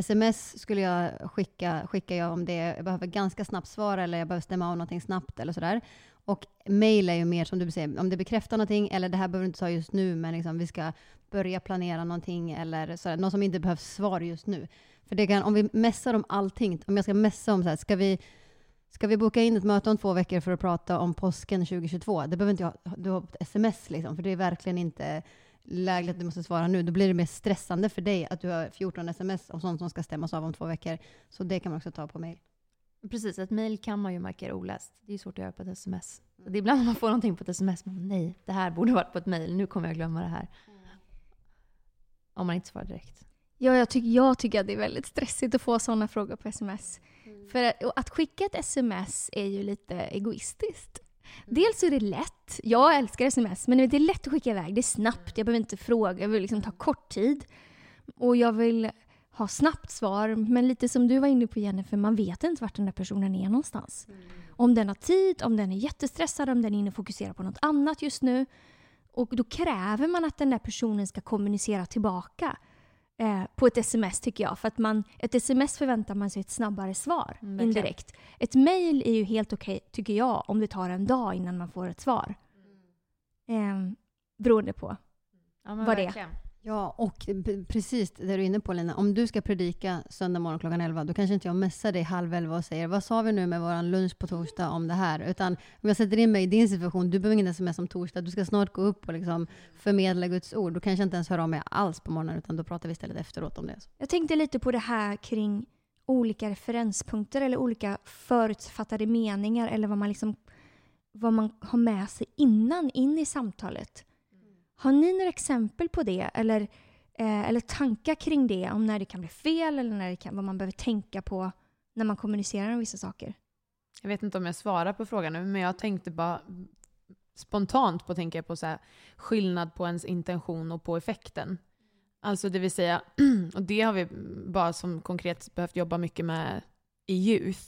Sms 0.00 0.58
skulle 0.58 0.80
jag 0.80 1.30
skicka, 1.30 1.86
skickar 1.86 2.16
jag 2.16 2.32
om 2.32 2.44
det, 2.44 2.54
jag 2.54 2.84
behöver 2.84 3.06
ganska 3.06 3.44
snabbt 3.44 3.68
svar 3.68 3.98
eller 3.98 4.18
jag 4.18 4.28
behöver 4.28 4.42
stämma 4.42 4.70
av 4.70 4.76
någonting 4.76 5.00
snabbt 5.00 5.40
eller 5.40 5.52
sådär. 5.52 5.80
Och 6.24 6.46
mail 6.66 7.08
är 7.08 7.14
ju 7.14 7.24
mer 7.24 7.44
som 7.44 7.58
du 7.58 7.70
säger, 7.70 8.00
om 8.00 8.10
det 8.10 8.16
bekräftar 8.16 8.56
någonting 8.56 8.88
eller 8.88 9.08
det 9.08 9.16
här 9.16 9.28
behöver 9.28 9.44
du 9.44 9.46
inte 9.46 9.58
ta 9.58 9.70
just 9.70 9.92
nu, 9.92 10.14
men 10.14 10.34
liksom, 10.34 10.58
vi 10.58 10.66
ska 10.66 10.92
börja 11.30 11.60
planera 11.60 12.04
någonting 12.04 12.52
eller 12.52 12.96
sådär, 12.96 13.16
något 13.16 13.30
som 13.30 13.42
inte 13.42 13.60
behövs 13.60 13.94
svar 13.94 14.20
just 14.20 14.46
nu. 14.46 14.68
För 15.06 15.14
det 15.14 15.26
kan, 15.26 15.42
om 15.42 15.54
vi 15.54 15.68
mässar 15.72 16.14
om 16.14 16.24
allting, 16.28 16.82
om 16.86 16.96
jag 16.96 17.04
ska 17.04 17.14
mässa 17.14 17.54
om 17.54 17.62
så 17.62 17.68
här, 17.68 17.76
ska 17.76 17.96
vi, 17.96 18.18
ska 18.90 19.06
vi 19.06 19.16
boka 19.16 19.42
in 19.42 19.56
ett 19.56 19.64
möte 19.64 19.90
om 19.90 19.98
två 19.98 20.12
veckor 20.12 20.40
för 20.40 20.52
att 20.52 20.60
prata 20.60 20.98
om 20.98 21.14
påsken 21.14 21.66
2022? 21.66 22.26
Det 22.26 22.36
behöver 22.36 22.50
inte 22.50 22.62
jag, 22.62 22.74
du 22.96 23.10
ha 23.10 23.18
ett 23.18 23.36
sms 23.40 23.90
liksom, 23.90 24.16
för 24.16 24.22
det 24.22 24.30
är 24.30 24.36
verkligen 24.36 24.78
inte 24.78 25.22
lägligt 25.62 26.14
att 26.14 26.18
du 26.18 26.24
måste 26.24 26.42
svara 26.42 26.66
nu. 26.66 26.82
Då 26.82 26.92
blir 26.92 27.08
det 27.08 27.14
mer 27.14 27.26
stressande 27.26 27.88
för 27.88 28.02
dig 28.02 28.26
att 28.30 28.40
du 28.40 28.48
har 28.48 28.70
14 28.70 29.08
sms 29.08 29.50
om 29.50 29.60
sånt 29.60 29.78
som 29.78 29.90
ska 29.90 30.02
stämmas 30.02 30.34
av 30.34 30.44
om 30.44 30.52
två 30.52 30.64
veckor. 30.64 30.98
Så 31.28 31.44
det 31.44 31.60
kan 31.60 31.72
man 31.72 31.76
också 31.76 31.90
ta 31.90 32.06
på 32.06 32.18
mail. 32.18 32.38
Precis, 33.10 33.38
ett 33.38 33.50
mail 33.50 33.78
kan 33.78 33.98
man 33.98 34.12
ju 34.12 34.18
markera 34.18 34.54
oläst. 34.54 34.92
Det 35.00 35.14
är 35.14 35.18
svårt 35.18 35.38
att 35.38 35.42
göra 35.42 35.52
på 35.52 35.62
ett 35.62 35.68
sms. 35.68 36.22
Så 36.44 36.50
det 36.50 36.56
är 36.56 36.58
ibland 36.58 36.84
man 36.84 36.94
får 36.94 37.06
någonting 37.06 37.36
på 37.36 37.42
ett 37.42 37.48
sms, 37.48 37.84
men 37.84 38.08
nej, 38.08 38.38
det 38.44 38.52
här 38.52 38.70
borde 38.70 38.92
varit 38.92 39.12
på 39.12 39.18
ett 39.18 39.26
mail. 39.26 39.56
Nu 39.56 39.66
kommer 39.66 39.88
jag 39.88 39.96
glömma 39.96 40.20
det 40.20 40.28
här. 40.28 40.48
Om 42.34 42.46
man 42.46 42.56
inte 42.56 42.68
svarar 42.68 42.84
direkt. 42.84 43.26
Ja, 43.58 43.76
jag, 43.76 43.88
tycker, 43.88 44.08
jag 44.08 44.38
tycker 44.38 44.60
att 44.60 44.66
det 44.66 44.72
är 44.72 44.78
väldigt 44.78 45.06
stressigt 45.06 45.54
att 45.54 45.62
få 45.62 45.78
sådana 45.78 46.08
frågor 46.08 46.36
på 46.36 46.48
sms. 46.48 47.00
Mm. 47.24 47.48
För 47.48 47.64
att, 47.64 47.98
att 47.98 48.10
skicka 48.10 48.44
ett 48.44 48.54
sms 48.54 49.30
är 49.32 49.44
ju 49.44 49.62
lite 49.62 50.00
egoistiskt. 50.00 50.98
Mm. 51.46 51.54
Dels 51.54 51.82
är 51.82 51.90
det 51.90 52.00
lätt. 52.00 52.60
Jag 52.62 52.96
älskar 52.96 53.26
sms, 53.26 53.68
men 53.68 53.78
det 53.78 53.96
är 53.96 53.98
lätt 53.98 54.26
att 54.26 54.32
skicka 54.32 54.50
iväg. 54.50 54.74
Det 54.74 54.80
är 54.80 54.82
snabbt. 54.82 55.38
Jag 55.38 55.46
behöver 55.46 55.60
inte 55.60 55.76
fråga. 55.76 56.20
Jag 56.20 56.28
vill 56.28 56.42
liksom 56.42 56.62
ta 56.62 56.70
kort 56.70 57.08
tid. 57.08 57.44
Och 58.16 58.36
jag 58.36 58.52
vill 58.52 58.90
ha 59.30 59.48
snabbt 59.48 59.90
svar. 59.90 60.28
Men 60.28 60.68
lite 60.68 60.88
som 60.88 61.08
du 61.08 61.18
var 61.18 61.28
inne 61.28 61.46
på 61.46 61.58
Jennifer, 61.60 61.96
man 61.96 62.16
vet 62.16 62.44
inte 62.44 62.64
vart 62.64 62.76
den 62.76 62.84
där 62.84 62.92
personen 62.92 63.34
är 63.34 63.48
någonstans. 63.48 64.06
Mm. 64.08 64.20
Om 64.50 64.74
den 64.74 64.88
har 64.88 64.94
tid, 64.94 65.42
om 65.42 65.56
den 65.56 65.72
är 65.72 65.76
jättestressad, 65.76 66.48
om 66.48 66.62
den 66.62 66.74
är 66.74 66.78
inne 66.78 66.90
och 66.90 66.96
fokuserar 66.96 67.32
på 67.32 67.42
något 67.42 67.58
annat 67.62 68.02
just 68.02 68.22
nu. 68.22 68.46
Och 69.12 69.36
då 69.36 69.44
kräver 69.44 70.08
man 70.08 70.24
att 70.24 70.38
den 70.38 70.50
där 70.50 70.58
personen 70.58 71.06
ska 71.06 71.20
kommunicera 71.20 71.86
tillbaka 71.86 72.56
eh, 73.20 73.42
på 73.54 73.66
ett 73.66 73.76
sms 73.76 74.20
tycker 74.20 74.44
jag. 74.44 74.58
För 74.58 74.68
att 74.68 74.78
man, 74.78 75.04
ett 75.18 75.34
sms 75.34 75.78
förväntar 75.78 76.14
man 76.14 76.30
sig 76.30 76.40
ett 76.40 76.50
snabbare 76.50 76.94
svar 76.94 77.38
mm, 77.42 77.60
indirekt. 77.60 78.12
Ett 78.38 78.54
mail 78.54 79.02
är 79.06 79.12
ju 79.12 79.24
helt 79.24 79.52
okej, 79.52 79.76
okay, 79.76 79.88
tycker 79.90 80.12
jag, 80.12 80.44
om 80.46 80.60
det 80.60 80.66
tar 80.66 80.90
en 80.90 81.06
dag 81.06 81.34
innan 81.34 81.58
man 81.58 81.70
får 81.70 81.88
ett 81.88 82.00
svar. 82.00 82.34
Mm. 83.48 83.86
Eh, 83.88 83.92
beroende 84.38 84.72
på 84.72 84.96
ja, 85.64 85.74
vad 85.74 85.96
det 85.96 86.04
är. 86.04 86.26
Ja, 86.62 86.94
och 86.98 87.26
precis 87.68 88.10
det 88.10 88.26
du 88.26 88.32
är 88.32 88.38
inne 88.38 88.60
på 88.60 88.72
Lina. 88.72 88.94
Om 88.94 89.14
du 89.14 89.26
ska 89.26 89.40
predika 89.40 90.02
söndag 90.10 90.40
morgon 90.40 90.58
klockan 90.58 90.80
11, 90.80 91.04
då 91.04 91.14
kanske 91.14 91.34
inte 91.34 91.48
jag 91.48 91.56
messar 91.56 91.92
dig 91.92 92.02
halv 92.02 92.34
elva 92.34 92.56
och 92.56 92.64
säger 92.64 92.86
vad 92.88 93.04
sa 93.04 93.22
vi 93.22 93.32
nu 93.32 93.46
med 93.46 93.60
vår 93.60 93.82
lunch 93.82 94.18
på 94.18 94.26
torsdag 94.26 94.70
om 94.70 94.88
det 94.88 94.94
här? 94.94 95.20
Utan 95.20 95.52
om 95.52 95.88
jag 95.88 95.96
sätter 95.96 96.16
in 96.16 96.32
mig 96.32 96.42
i 96.42 96.46
din 96.46 96.68
situation, 96.68 97.10
du 97.10 97.18
behöver 97.18 97.34
ingen 97.34 97.46
sms 97.46 97.78
om 97.78 97.88
torsdag, 97.88 98.20
du 98.20 98.30
ska 98.30 98.44
snart 98.44 98.72
gå 98.72 98.82
upp 98.82 99.08
och 99.08 99.14
liksom 99.14 99.46
förmedla 99.74 100.28
Guds 100.28 100.54
ord. 100.54 100.72
Då 100.72 100.80
kanske 100.80 101.02
jag 101.02 101.06
inte 101.06 101.16
ens 101.16 101.28
hör 101.28 101.38
av 101.38 101.48
mig 101.48 101.62
alls 101.64 102.00
på 102.00 102.12
morgonen, 102.12 102.38
utan 102.38 102.56
då 102.56 102.64
pratar 102.64 102.88
vi 102.88 102.92
istället 102.92 103.16
efteråt 103.16 103.58
om 103.58 103.66
det. 103.66 103.78
Jag 103.98 104.08
tänkte 104.08 104.36
lite 104.36 104.58
på 104.58 104.72
det 104.72 104.78
här 104.78 105.16
kring 105.16 105.66
olika 106.06 106.50
referenspunkter 106.50 107.40
eller 107.40 107.56
olika 107.56 107.98
förutfattade 108.04 109.06
meningar 109.06 109.68
eller 109.68 109.88
vad 109.88 109.98
man, 109.98 110.08
liksom, 110.08 110.36
vad 111.12 111.32
man 111.32 111.50
har 111.60 111.78
med 111.78 112.10
sig 112.10 112.26
innan 112.36 112.90
in 112.94 113.18
i 113.18 113.26
samtalet. 113.26 114.04
Har 114.80 114.92
ni 114.92 115.12
några 115.12 115.28
exempel 115.28 115.88
på 115.88 116.02
det 116.02 116.30
eller, 116.34 116.60
eh, 117.14 117.48
eller 117.48 117.60
tankar 117.60 118.14
kring 118.14 118.46
det 118.46 118.70
om 118.70 118.86
när 118.86 118.98
det 118.98 119.04
kan 119.04 119.20
bli 119.20 119.28
fel 119.28 119.78
eller 119.78 119.96
när 119.96 120.10
det 120.10 120.16
kan, 120.16 120.36
vad 120.36 120.44
man 120.44 120.58
behöver 120.58 120.72
tänka 120.72 121.22
på 121.22 121.52
när 121.94 122.04
man 122.04 122.16
kommunicerar 122.16 122.72
om 122.72 122.78
vissa 122.78 122.98
saker? 122.98 123.34
Jag 124.02 124.08
vet 124.08 124.22
inte 124.22 124.38
om 124.38 124.46
jag 124.46 124.54
svarar 124.54 124.92
på 124.92 125.06
frågan 125.06 125.32
nu, 125.32 125.44
men 125.44 125.62
jag 125.62 125.78
tänkte 125.78 126.10
bara 126.10 126.40
spontant 127.34 128.06
på 128.06 128.14
tänka 128.14 128.42
på 128.42 128.56
så 128.56 128.66
här, 128.66 128.78
skillnad 129.16 129.74
på 129.74 129.86
ens 129.86 130.04
intention 130.04 130.72
och 130.72 130.82
på 130.82 130.96
effekten. 130.96 131.58
Alltså 132.20 132.48
det 132.48 132.58
vill 132.58 132.70
säga, 132.70 133.02
och 133.54 133.62
det 133.62 133.80
har 133.80 133.92
vi 133.92 134.08
bara 134.46 134.72
som 134.72 135.00
konkret 135.00 135.54
behövt 135.54 135.76
jobba 135.76 135.98
mycket 135.98 136.24
med 136.24 136.62
i 137.06 137.14
youth, 137.14 137.60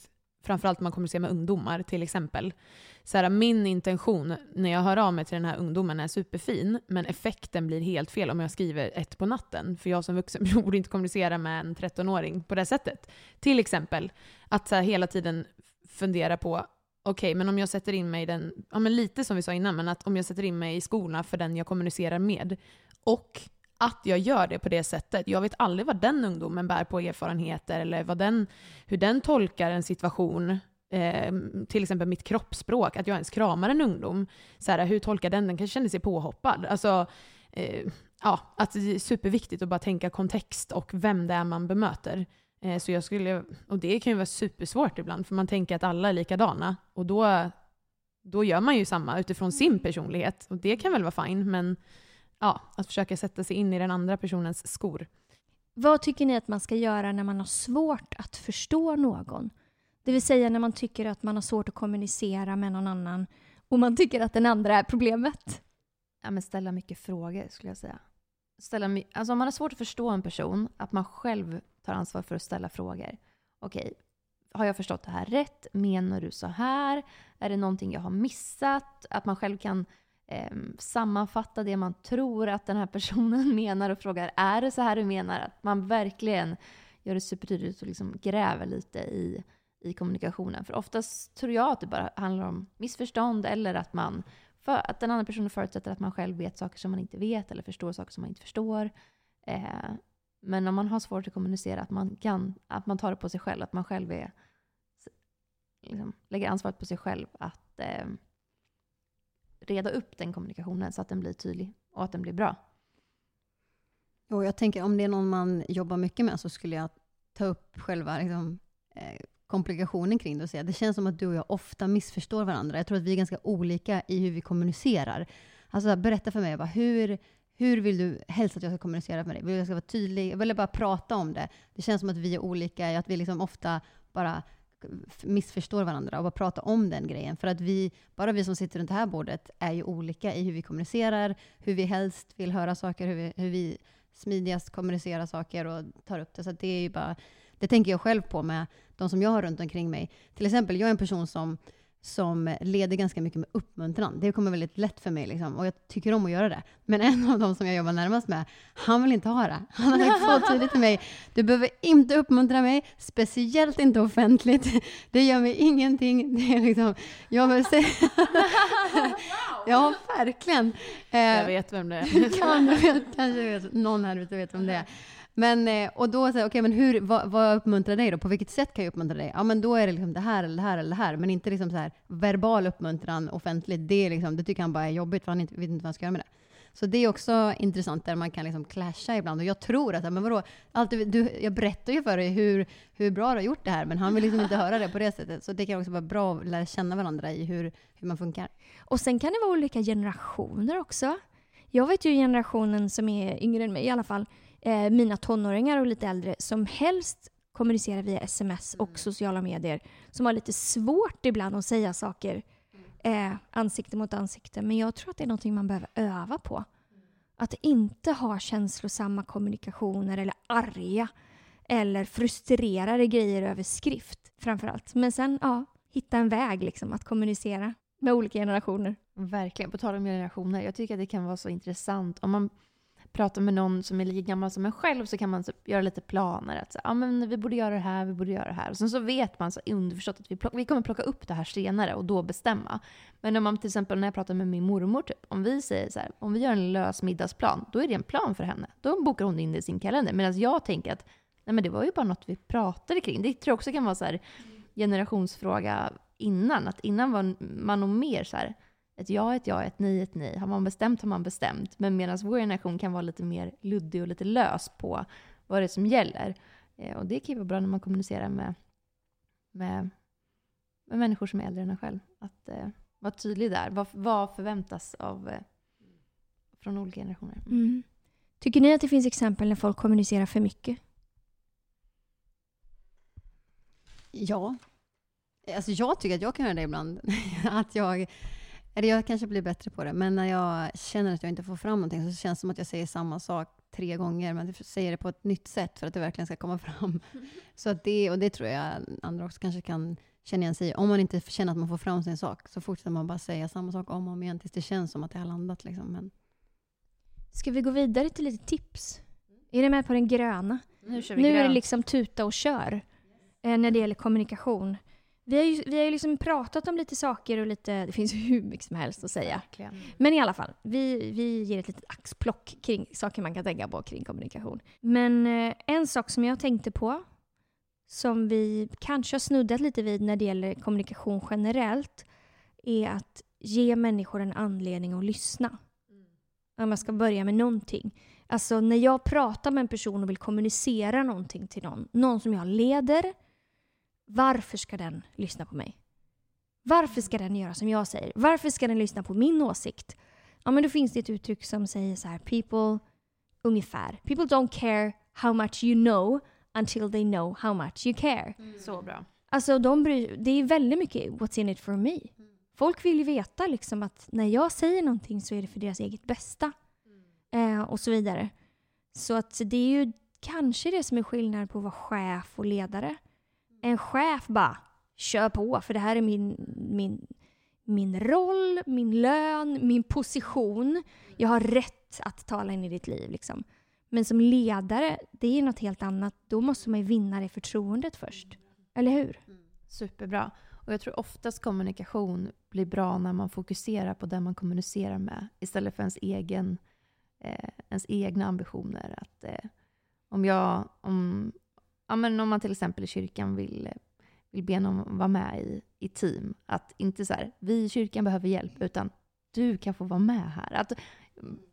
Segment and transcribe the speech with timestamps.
[0.43, 2.53] framförallt när man kommunicerar med ungdomar till exempel
[3.03, 6.79] så här, min intention när jag hör av mig till den här ungdomen är superfin,
[6.87, 9.77] men effekten blir helt fel om jag skriver ett på natten.
[9.77, 13.11] För jag som vuxen borde inte kommunicera med en 13-åring på det sättet.
[13.39, 14.11] Till exempel,
[14.49, 15.45] att så här, hela tiden
[15.89, 16.55] fundera på
[17.03, 19.41] okej, okay, men om jag sätter in mig i den, ja men lite som vi
[19.41, 22.19] sa innan, men att om jag sätter in mig i skorna för den jag kommunicerar
[22.19, 22.57] med
[23.03, 23.41] och
[23.77, 25.27] att jag gör det på det sättet.
[25.27, 28.47] Jag vet aldrig vad den ungdomen bär på erfarenheter eller vad den,
[28.85, 30.59] hur den tolkar en situation
[30.93, 31.33] eh,
[31.67, 34.27] till exempel mitt kroppsspråk, att jag ens kramar en ungdom.
[34.59, 35.47] Så här, hur tolkar den?
[35.47, 36.65] Den kanske känner sig påhoppad.
[36.65, 37.05] Alltså,
[37.51, 37.91] eh,
[38.23, 42.25] ja, att det är superviktigt att bara tänka kontext och vem det är man bemöter.
[42.61, 45.83] Eh, så jag skulle, och det kan ju vara supersvårt ibland, för man tänker att
[45.83, 46.75] alla är likadana.
[46.93, 47.51] Och då,
[48.23, 50.47] då gör man ju samma utifrån sin personlighet.
[50.49, 51.75] Och det kan väl vara fine, men
[52.39, 55.07] ja, att försöka sätta sig in i den andra personens skor.
[55.73, 59.49] Vad tycker ni att man ska göra när man har svårt att förstå någon?
[60.03, 63.27] Det vill säga när man tycker att man har svårt att kommunicera med någon annan
[63.69, 65.61] och man tycker att den andra är problemet.
[66.23, 67.99] Ja, men ställa mycket frågor skulle jag säga.
[68.61, 72.21] Ställa, alltså om man har svårt att förstå en person, att man själv tar ansvar
[72.21, 73.17] för att ställa frågor.
[73.59, 73.93] Okej,
[74.53, 75.67] har jag förstått det här rätt?
[75.73, 77.03] Menar du så här?
[77.39, 79.05] Är det någonting jag har missat?
[79.09, 79.85] Att man själv kan
[80.27, 84.81] eh, sammanfatta det man tror att den här personen menar och frågar, är det så
[84.81, 85.39] här du menar?
[85.39, 86.55] Att man verkligen
[87.03, 89.43] gör det supertydligt och liksom gräver lite i
[89.83, 90.65] i kommunikationen.
[90.65, 94.23] För oftast tror jag att det bara handlar om missförstånd eller att, man,
[94.61, 97.51] för, att den andra personen förutsätter att man själv vet saker som man inte vet
[97.51, 98.89] eller förstår saker som man inte förstår.
[99.47, 99.91] Eh,
[100.41, 103.29] men om man har svårt att kommunicera, att man, kan, att man tar det på
[103.29, 104.31] sig själv, att man själv är,
[105.81, 108.05] liksom, lägger ansvaret på sig själv att, eh,
[109.59, 112.55] reda upp den kommunikationen så att den blir tydlig och att den blir bra.
[114.29, 116.89] Och jag tänker om det är någon man jobbar mycket med så skulle jag
[117.33, 118.59] ta upp själva liksom,
[118.95, 119.19] eh,
[119.53, 122.77] komplikationen kring det och säga det känns som att du och jag ofta missförstår varandra.
[122.77, 125.25] Jag tror att vi är ganska olika i hur vi kommunicerar.
[125.69, 127.17] Alltså berätta för mig, bara, hur,
[127.57, 129.43] hur vill du helst att jag ska kommunicera med dig?
[129.43, 130.31] Vill du att jag ska vara tydlig?
[130.31, 131.47] Jag vill bara prata om det.
[131.73, 133.81] Det känns som att vi är olika i att vi liksom ofta
[134.13, 134.43] bara
[135.23, 137.37] missförstår varandra och bara prata om den grejen.
[137.37, 140.43] För att vi, bara vi som sitter runt det här bordet är ju olika i
[140.43, 143.77] hur vi kommunicerar, hur vi helst vill höra saker, hur vi, hur vi
[144.13, 146.43] smidigast kommunicerar saker och tar upp det.
[146.43, 147.15] Så det är ju bara,
[147.59, 148.65] det tänker jag själv på med
[148.97, 150.09] de som jag har runt omkring mig.
[150.35, 151.57] Till exempel, jag är en person som
[152.05, 154.19] som leder ganska mycket med uppmuntran.
[154.19, 156.63] Det kommer väldigt lätt för mig liksom, och jag tycker om att göra det.
[156.85, 159.59] Men en av dem som jag jobbar närmast med, han vill inte ha det.
[159.69, 160.99] Han har sagt så tydligt till mig,
[161.33, 164.83] du behöver inte uppmuntra mig, speciellt inte offentligt.
[165.11, 166.35] Det gör mig ingenting.
[166.35, 166.95] Det är liksom,
[167.29, 167.85] jag vill säga...
[169.67, 170.71] ja, verkligen.
[171.11, 172.39] Jag eh, vet vem det är.
[172.39, 174.85] kan, vet, kanske vet, någon här ute vet vem det är.
[175.33, 178.17] Men, eh, och då säger okej, okay, men hur, vad, vad uppmuntrar dig då?
[178.17, 179.31] På vilket sätt kan jag uppmuntra dig?
[179.35, 181.29] Ja, men då är det liksom det här eller det här eller det här, men
[181.29, 183.87] inte liksom så här verbal uppmuntran offentligt.
[183.87, 185.85] Det, är liksom, det tycker han bara är jobbigt, för han inte, vet inte vad
[185.85, 186.27] han ska göra med det.
[186.73, 189.41] Så det är också intressant där man kan liksom clasha ibland.
[189.41, 190.41] Och jag tror att, men vadå,
[190.71, 193.85] alltid, du, jag berättar ju för dig hur, hur bra du har gjort det här,
[193.85, 195.43] men han vill liksom inte höra det på det sättet.
[195.43, 198.47] Så det kan också vara bra att lära känna varandra i hur, hur man funkar.
[198.79, 201.17] Och sen kan det vara olika generationer också.
[201.69, 204.25] Jag vet ju generationen som är yngre än mig i alla fall,
[204.65, 208.97] eh, mina tonåringar och lite äldre som helst kommunicerar via sms och mm.
[208.97, 209.79] sociala medier
[210.11, 212.41] som har lite svårt ibland att säga saker
[213.03, 214.61] eh, ansikte mot ansikte.
[214.61, 216.63] Men jag tror att det är någonting man behöver öva på.
[217.37, 221.07] Att inte ha känslosamma kommunikationer eller arga
[221.69, 224.95] eller frustrerade grejer över skrift framförallt.
[224.95, 228.95] Men sen, ja, hitta en väg liksom att kommunicera med olika generationer.
[229.15, 229.71] Verkligen.
[229.71, 232.49] På tal om generationer, jag tycker att det kan vara så intressant om man
[233.13, 235.81] pratar med någon som är lika gammal som en själv så kan man så göra
[235.81, 236.61] lite planer.
[236.61, 238.69] Att så, ah, men vi borde göra det här, vi borde göra det här.
[238.69, 241.33] Och sen så vet man så underförstått att vi, plock, vi kommer plocka upp det
[241.33, 242.79] här senare och då bestämma.
[243.21, 245.89] Men om man till exempel när jag pratar med min mormor, typ, om vi säger
[245.89, 248.67] så här, om vi gör en lös middagsplan, då är det en plan för henne.
[248.81, 250.13] Då bokar hon in det i sin kalender.
[250.13, 251.05] Medan jag tänker att
[251.45, 253.21] nej men det var ju bara något vi pratade kring.
[253.21, 254.19] Det tror jag också kan vara så här
[254.75, 256.67] generationsfråga innan.
[256.67, 258.53] Att innan var man nog mer så här,
[258.95, 260.37] ett ja, ett ja, ett nej, ett nej.
[260.37, 261.79] Har man bestämt har man bestämt.
[261.79, 265.05] Men medan vår generation kan vara lite mer luddig och lite lös på
[265.47, 266.35] vad det är som gäller.
[266.77, 268.53] Eh, och det kan ju vara bra när man kommunicerar med,
[269.51, 269.89] med,
[270.85, 271.99] med människor som är äldre än en själv.
[272.19, 272.67] Att eh,
[272.99, 273.69] vara tydlig där.
[273.69, 275.41] Vad, vad förväntas av, eh,
[276.61, 277.37] från olika generationer?
[277.45, 277.83] Mm.
[278.39, 280.79] Tycker ni att det finns exempel när folk kommunicerar för mycket?
[284.11, 284.55] Ja.
[285.55, 286.99] Alltså jag tycker att jag kan göra det ibland.
[287.49, 288.07] att jag
[288.73, 291.55] eller jag kanske blir bättre på det, men när jag känner att jag inte får
[291.55, 294.55] fram någonting så känns det som att jag säger samma sak tre gånger, men jag
[294.55, 296.99] säger det på ett nytt sätt för att det verkligen ska komma fram.
[297.55, 300.73] Så att det, och det tror jag andra också kanske kan känna igen sig i.
[300.73, 303.49] Om man inte känner att man får fram sin sak så fortsätter man bara säga
[303.49, 305.63] samma sak om och om igen tills det känns som att det har landat.
[305.63, 305.87] Liksom.
[305.87, 306.11] Men...
[307.31, 309.01] Ska vi gå vidare till lite tips?
[309.51, 310.59] Är ni med på den gröna?
[310.81, 312.81] Nu, nu är det liksom tuta och kör
[313.41, 314.77] eh, när det gäller kommunikation.
[315.25, 318.13] Vi har ju, vi har ju liksom pratat om lite saker och lite, det finns
[318.13, 319.35] hur mycket som helst att säga.
[319.35, 319.81] Verkligen.
[319.97, 323.67] Men i alla fall, vi, vi ger ett litet axplock kring saker man kan tänka
[323.67, 324.59] på kring kommunikation.
[324.81, 327.03] Men eh, en sak som jag tänkte på,
[327.87, 332.05] som vi kanske har snuddat lite vid när det gäller kommunikation generellt,
[332.63, 335.57] är att ge människor en anledning att lyssna.
[336.57, 337.91] Om jag ska börja med någonting.
[338.27, 342.33] Alltså när jag pratar med en person och vill kommunicera någonting till någon, någon som
[342.33, 343.13] jag leder,
[344.05, 345.77] varför ska den lyssna på mig?
[346.63, 348.11] Varför ska den göra som jag säger?
[348.15, 349.97] Varför ska den lyssna på min åsikt?
[350.43, 352.79] Ja, men då finns det ett uttryck som säger så här, people,
[353.41, 356.19] ungefär, people don't care how much you know
[356.57, 358.33] until they know how much you care.
[358.39, 358.59] Mm.
[358.59, 359.05] Så bra.
[359.29, 361.99] Alltså, de bryr, det är väldigt mycket what's in it for me.
[362.17, 362.33] Mm.
[362.55, 365.79] Folk vill ju veta liksom att när jag säger någonting så är det för deras
[365.79, 366.51] eget bästa.
[367.31, 367.59] Mm.
[367.59, 368.29] Eh, och så vidare.
[368.95, 372.45] Så att det är ju kanske det som är skillnad på att vara chef och
[372.45, 372.95] ledare
[373.63, 374.57] en chef bara
[374.95, 377.07] kör på för det här är min, min,
[377.63, 380.83] min roll, min lön, min position.
[381.17, 383.09] Jag har rätt att tala in i ditt liv.
[383.09, 383.43] Liksom.
[383.89, 386.15] Men som ledare, det är något helt annat.
[386.27, 388.37] Då måste man ju vinna det förtroendet först.
[388.75, 389.19] Eller hur?
[389.27, 389.39] Mm.
[389.67, 390.31] Superbra.
[390.65, 395.27] Och jag tror oftast kommunikation blir bra när man fokuserar på den man kommunicerar med
[395.39, 396.57] istället för ens, egen,
[397.19, 398.95] eh, ens egna ambitioner.
[398.97, 399.49] Att, eh,
[400.09, 401.31] om, jag, om,
[401.87, 403.69] ja, men om man till exempel i kyrkan vill,
[404.31, 406.33] vill be någon vara med i, i team.
[406.45, 408.89] Att inte så här, vi i kyrkan behöver hjälp, utan
[409.33, 410.53] du kan få vara med här.
[410.53, 410.73] Att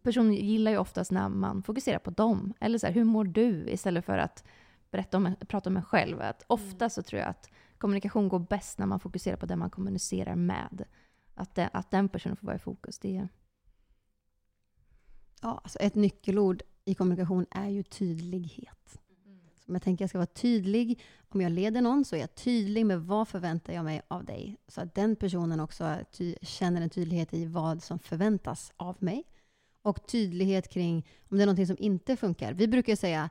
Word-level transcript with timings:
personen 0.02 0.34
gillar 0.34 0.70
ju 0.70 0.78
oftast 0.78 1.10
när 1.10 1.28
man 1.28 1.62
fokuserar 1.62 1.98
på 1.98 2.10
dem. 2.10 2.54
Eller 2.60 2.78
så 2.78 2.86
här, 2.86 2.94
hur 2.94 3.04
mår 3.04 3.24
du? 3.24 3.68
Istället 3.68 4.04
för 4.04 4.18
att 4.18 4.44
berätta 4.90 5.16
om, 5.16 5.34
prata 5.48 5.70
om 5.70 5.76
en 5.76 5.82
själv. 5.82 6.20
Att 6.20 6.44
ofta 6.46 6.90
så 6.90 7.02
tror 7.02 7.20
jag 7.20 7.28
att 7.28 7.50
kommunikation 7.78 8.28
går 8.28 8.38
bäst 8.38 8.78
när 8.78 8.86
man 8.86 9.00
fokuserar 9.00 9.36
på 9.36 9.46
den 9.46 9.58
man 9.58 9.70
kommunicerar 9.70 10.34
med. 10.34 10.84
Att, 11.34 11.54
det, 11.54 11.70
att 11.72 11.90
den 11.90 12.08
personen 12.08 12.36
får 12.36 12.46
vara 12.46 12.56
i 12.56 12.58
fokus. 12.58 12.98
Det 12.98 13.16
är, 13.16 13.28
Ja, 15.42 15.60
alltså 15.62 15.78
ett 15.78 15.94
nyckelord 15.94 16.62
i 16.84 16.94
kommunikation 16.94 17.46
är 17.50 17.68
ju 17.68 17.82
tydlighet. 17.82 19.00
Men 19.70 19.74
jag 19.74 19.82
tänker 19.82 19.96
att 19.96 20.00
jag 20.00 20.08
ska 20.10 20.18
vara 20.18 20.26
tydlig, 20.26 21.00
om 21.28 21.40
jag 21.40 21.52
leder 21.52 21.80
någon 21.80 22.04
så 22.04 22.16
är 22.16 22.20
jag 22.20 22.34
tydlig 22.34 22.86
med 22.86 23.00
vad 23.00 23.28
förväntar 23.28 23.72
jag 23.72 23.84
mig 23.84 24.02
av 24.08 24.24
dig. 24.24 24.56
Så 24.68 24.80
att 24.80 24.94
den 24.94 25.16
personen 25.16 25.60
också 25.60 25.96
ty- 26.12 26.36
känner 26.42 26.82
en 26.82 26.90
tydlighet 26.90 27.34
i 27.34 27.46
vad 27.46 27.82
som 27.82 27.98
förväntas 27.98 28.72
av 28.76 28.96
mig. 28.98 29.24
Och 29.82 30.06
tydlighet 30.06 30.68
kring 30.68 31.06
om 31.28 31.36
det 31.36 31.42
är 31.44 31.46
någonting 31.46 31.66
som 31.66 31.76
inte 31.78 32.16
funkar. 32.16 32.52
Vi 32.52 32.68
brukar 32.68 32.96
säga, 32.96 33.30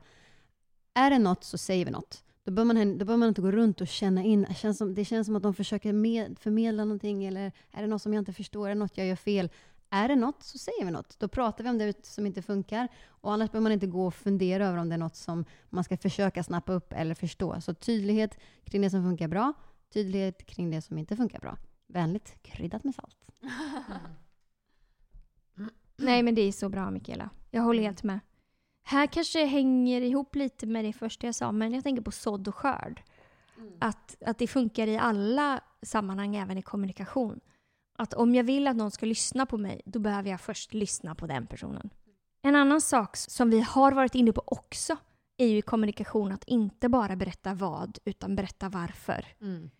är 0.94 1.10
det 1.10 1.18
något 1.18 1.44
så 1.44 1.58
säger 1.58 1.84
vi 1.84 1.90
något. 1.90 2.24
Då 2.44 2.52
bör 2.52 2.64
man, 2.64 2.98
då 2.98 3.04
bör 3.04 3.16
man 3.16 3.28
inte 3.28 3.42
gå 3.42 3.50
runt 3.50 3.80
och 3.80 3.88
känna 3.88 4.22
in, 4.22 4.46
det 4.48 4.54
känns 4.54 4.78
som, 4.78 4.94
det 4.94 5.04
känns 5.04 5.26
som 5.26 5.36
att 5.36 5.42
de 5.42 5.54
försöker 5.54 5.92
med, 5.92 6.38
förmedla 6.38 6.84
någonting 6.84 7.24
eller 7.24 7.52
är 7.70 7.82
det 7.82 7.86
något 7.86 8.02
som 8.02 8.14
jag 8.14 8.20
inte 8.20 8.32
förstår, 8.32 8.66
är 8.66 8.74
det 8.74 8.78
något 8.78 8.98
jag 8.98 9.06
gör 9.06 9.16
fel? 9.16 9.50
Är 9.90 10.08
det 10.08 10.16
något 10.16 10.42
så 10.42 10.58
säger 10.58 10.84
vi 10.84 10.90
något. 10.90 11.18
Då 11.18 11.28
pratar 11.28 11.64
vi 11.64 11.70
om 11.70 11.78
det 11.78 12.06
som 12.06 12.26
inte 12.26 12.42
funkar. 12.42 12.88
Och 13.08 13.32
annars 13.32 13.50
behöver 13.50 13.62
man 13.62 13.72
inte 13.72 13.86
gå 13.86 14.06
och 14.06 14.14
fundera 14.14 14.66
över 14.66 14.78
om 14.78 14.88
det 14.88 14.94
är 14.94 14.98
något 14.98 15.16
som 15.16 15.44
man 15.68 15.84
ska 15.84 15.96
försöka 15.96 16.42
snappa 16.42 16.72
upp 16.72 16.92
eller 16.92 17.14
förstå. 17.14 17.60
Så 17.60 17.74
tydlighet 17.74 18.38
kring 18.64 18.82
det 18.82 18.90
som 18.90 19.02
funkar 19.02 19.28
bra, 19.28 19.52
tydlighet 19.92 20.46
kring 20.46 20.70
det 20.70 20.82
som 20.82 20.98
inte 20.98 21.16
funkar 21.16 21.40
bra. 21.40 21.56
Vänligt 21.86 22.42
kryddat 22.42 22.84
med 22.84 22.94
salt. 22.94 23.16
Nej 25.96 26.22
men 26.22 26.34
det 26.34 26.42
är 26.42 26.52
så 26.52 26.68
bra 26.68 26.90
Mikaela. 26.90 27.30
Jag 27.50 27.62
håller 27.62 27.82
helt 27.82 28.02
med. 28.02 28.20
Här 28.82 29.06
kanske 29.06 29.44
hänger 29.44 30.00
ihop 30.00 30.34
lite 30.34 30.66
med 30.66 30.84
det 30.84 30.92
första 30.92 31.26
jag 31.26 31.34
sa, 31.34 31.52
men 31.52 31.72
jag 31.74 31.82
tänker 31.82 32.02
på 32.02 32.10
sådd 32.10 32.48
och 32.48 32.54
skörd. 32.54 33.02
Att, 33.78 34.22
att 34.22 34.38
det 34.38 34.46
funkar 34.46 34.86
i 34.86 34.98
alla 34.98 35.60
sammanhang, 35.82 36.36
även 36.36 36.58
i 36.58 36.62
kommunikation. 36.62 37.40
Att 38.00 38.14
om 38.14 38.34
jag 38.34 38.44
vill 38.44 38.66
att 38.66 38.76
någon 38.76 38.90
ska 38.90 39.06
lyssna 39.06 39.46
på 39.46 39.58
mig, 39.58 39.80
då 39.84 39.98
behöver 39.98 40.30
jag 40.30 40.40
först 40.40 40.74
lyssna 40.74 41.14
på 41.14 41.26
den 41.26 41.46
personen. 41.46 41.90
En 42.42 42.56
annan 42.56 42.80
sak 42.80 43.16
som 43.16 43.50
vi 43.50 43.60
har 43.60 43.92
varit 43.92 44.14
inne 44.14 44.32
på 44.32 44.42
också 44.46 44.96
är 45.36 45.46
ju 45.46 45.58
i 45.58 45.62
kommunikation 45.62 46.32
att 46.32 46.44
inte 46.44 46.88
bara 46.88 47.16
berätta 47.16 47.54
vad, 47.54 47.98
utan 48.04 48.36
berätta 48.36 48.68
varför. 48.68 49.26
Mm. 49.40 49.70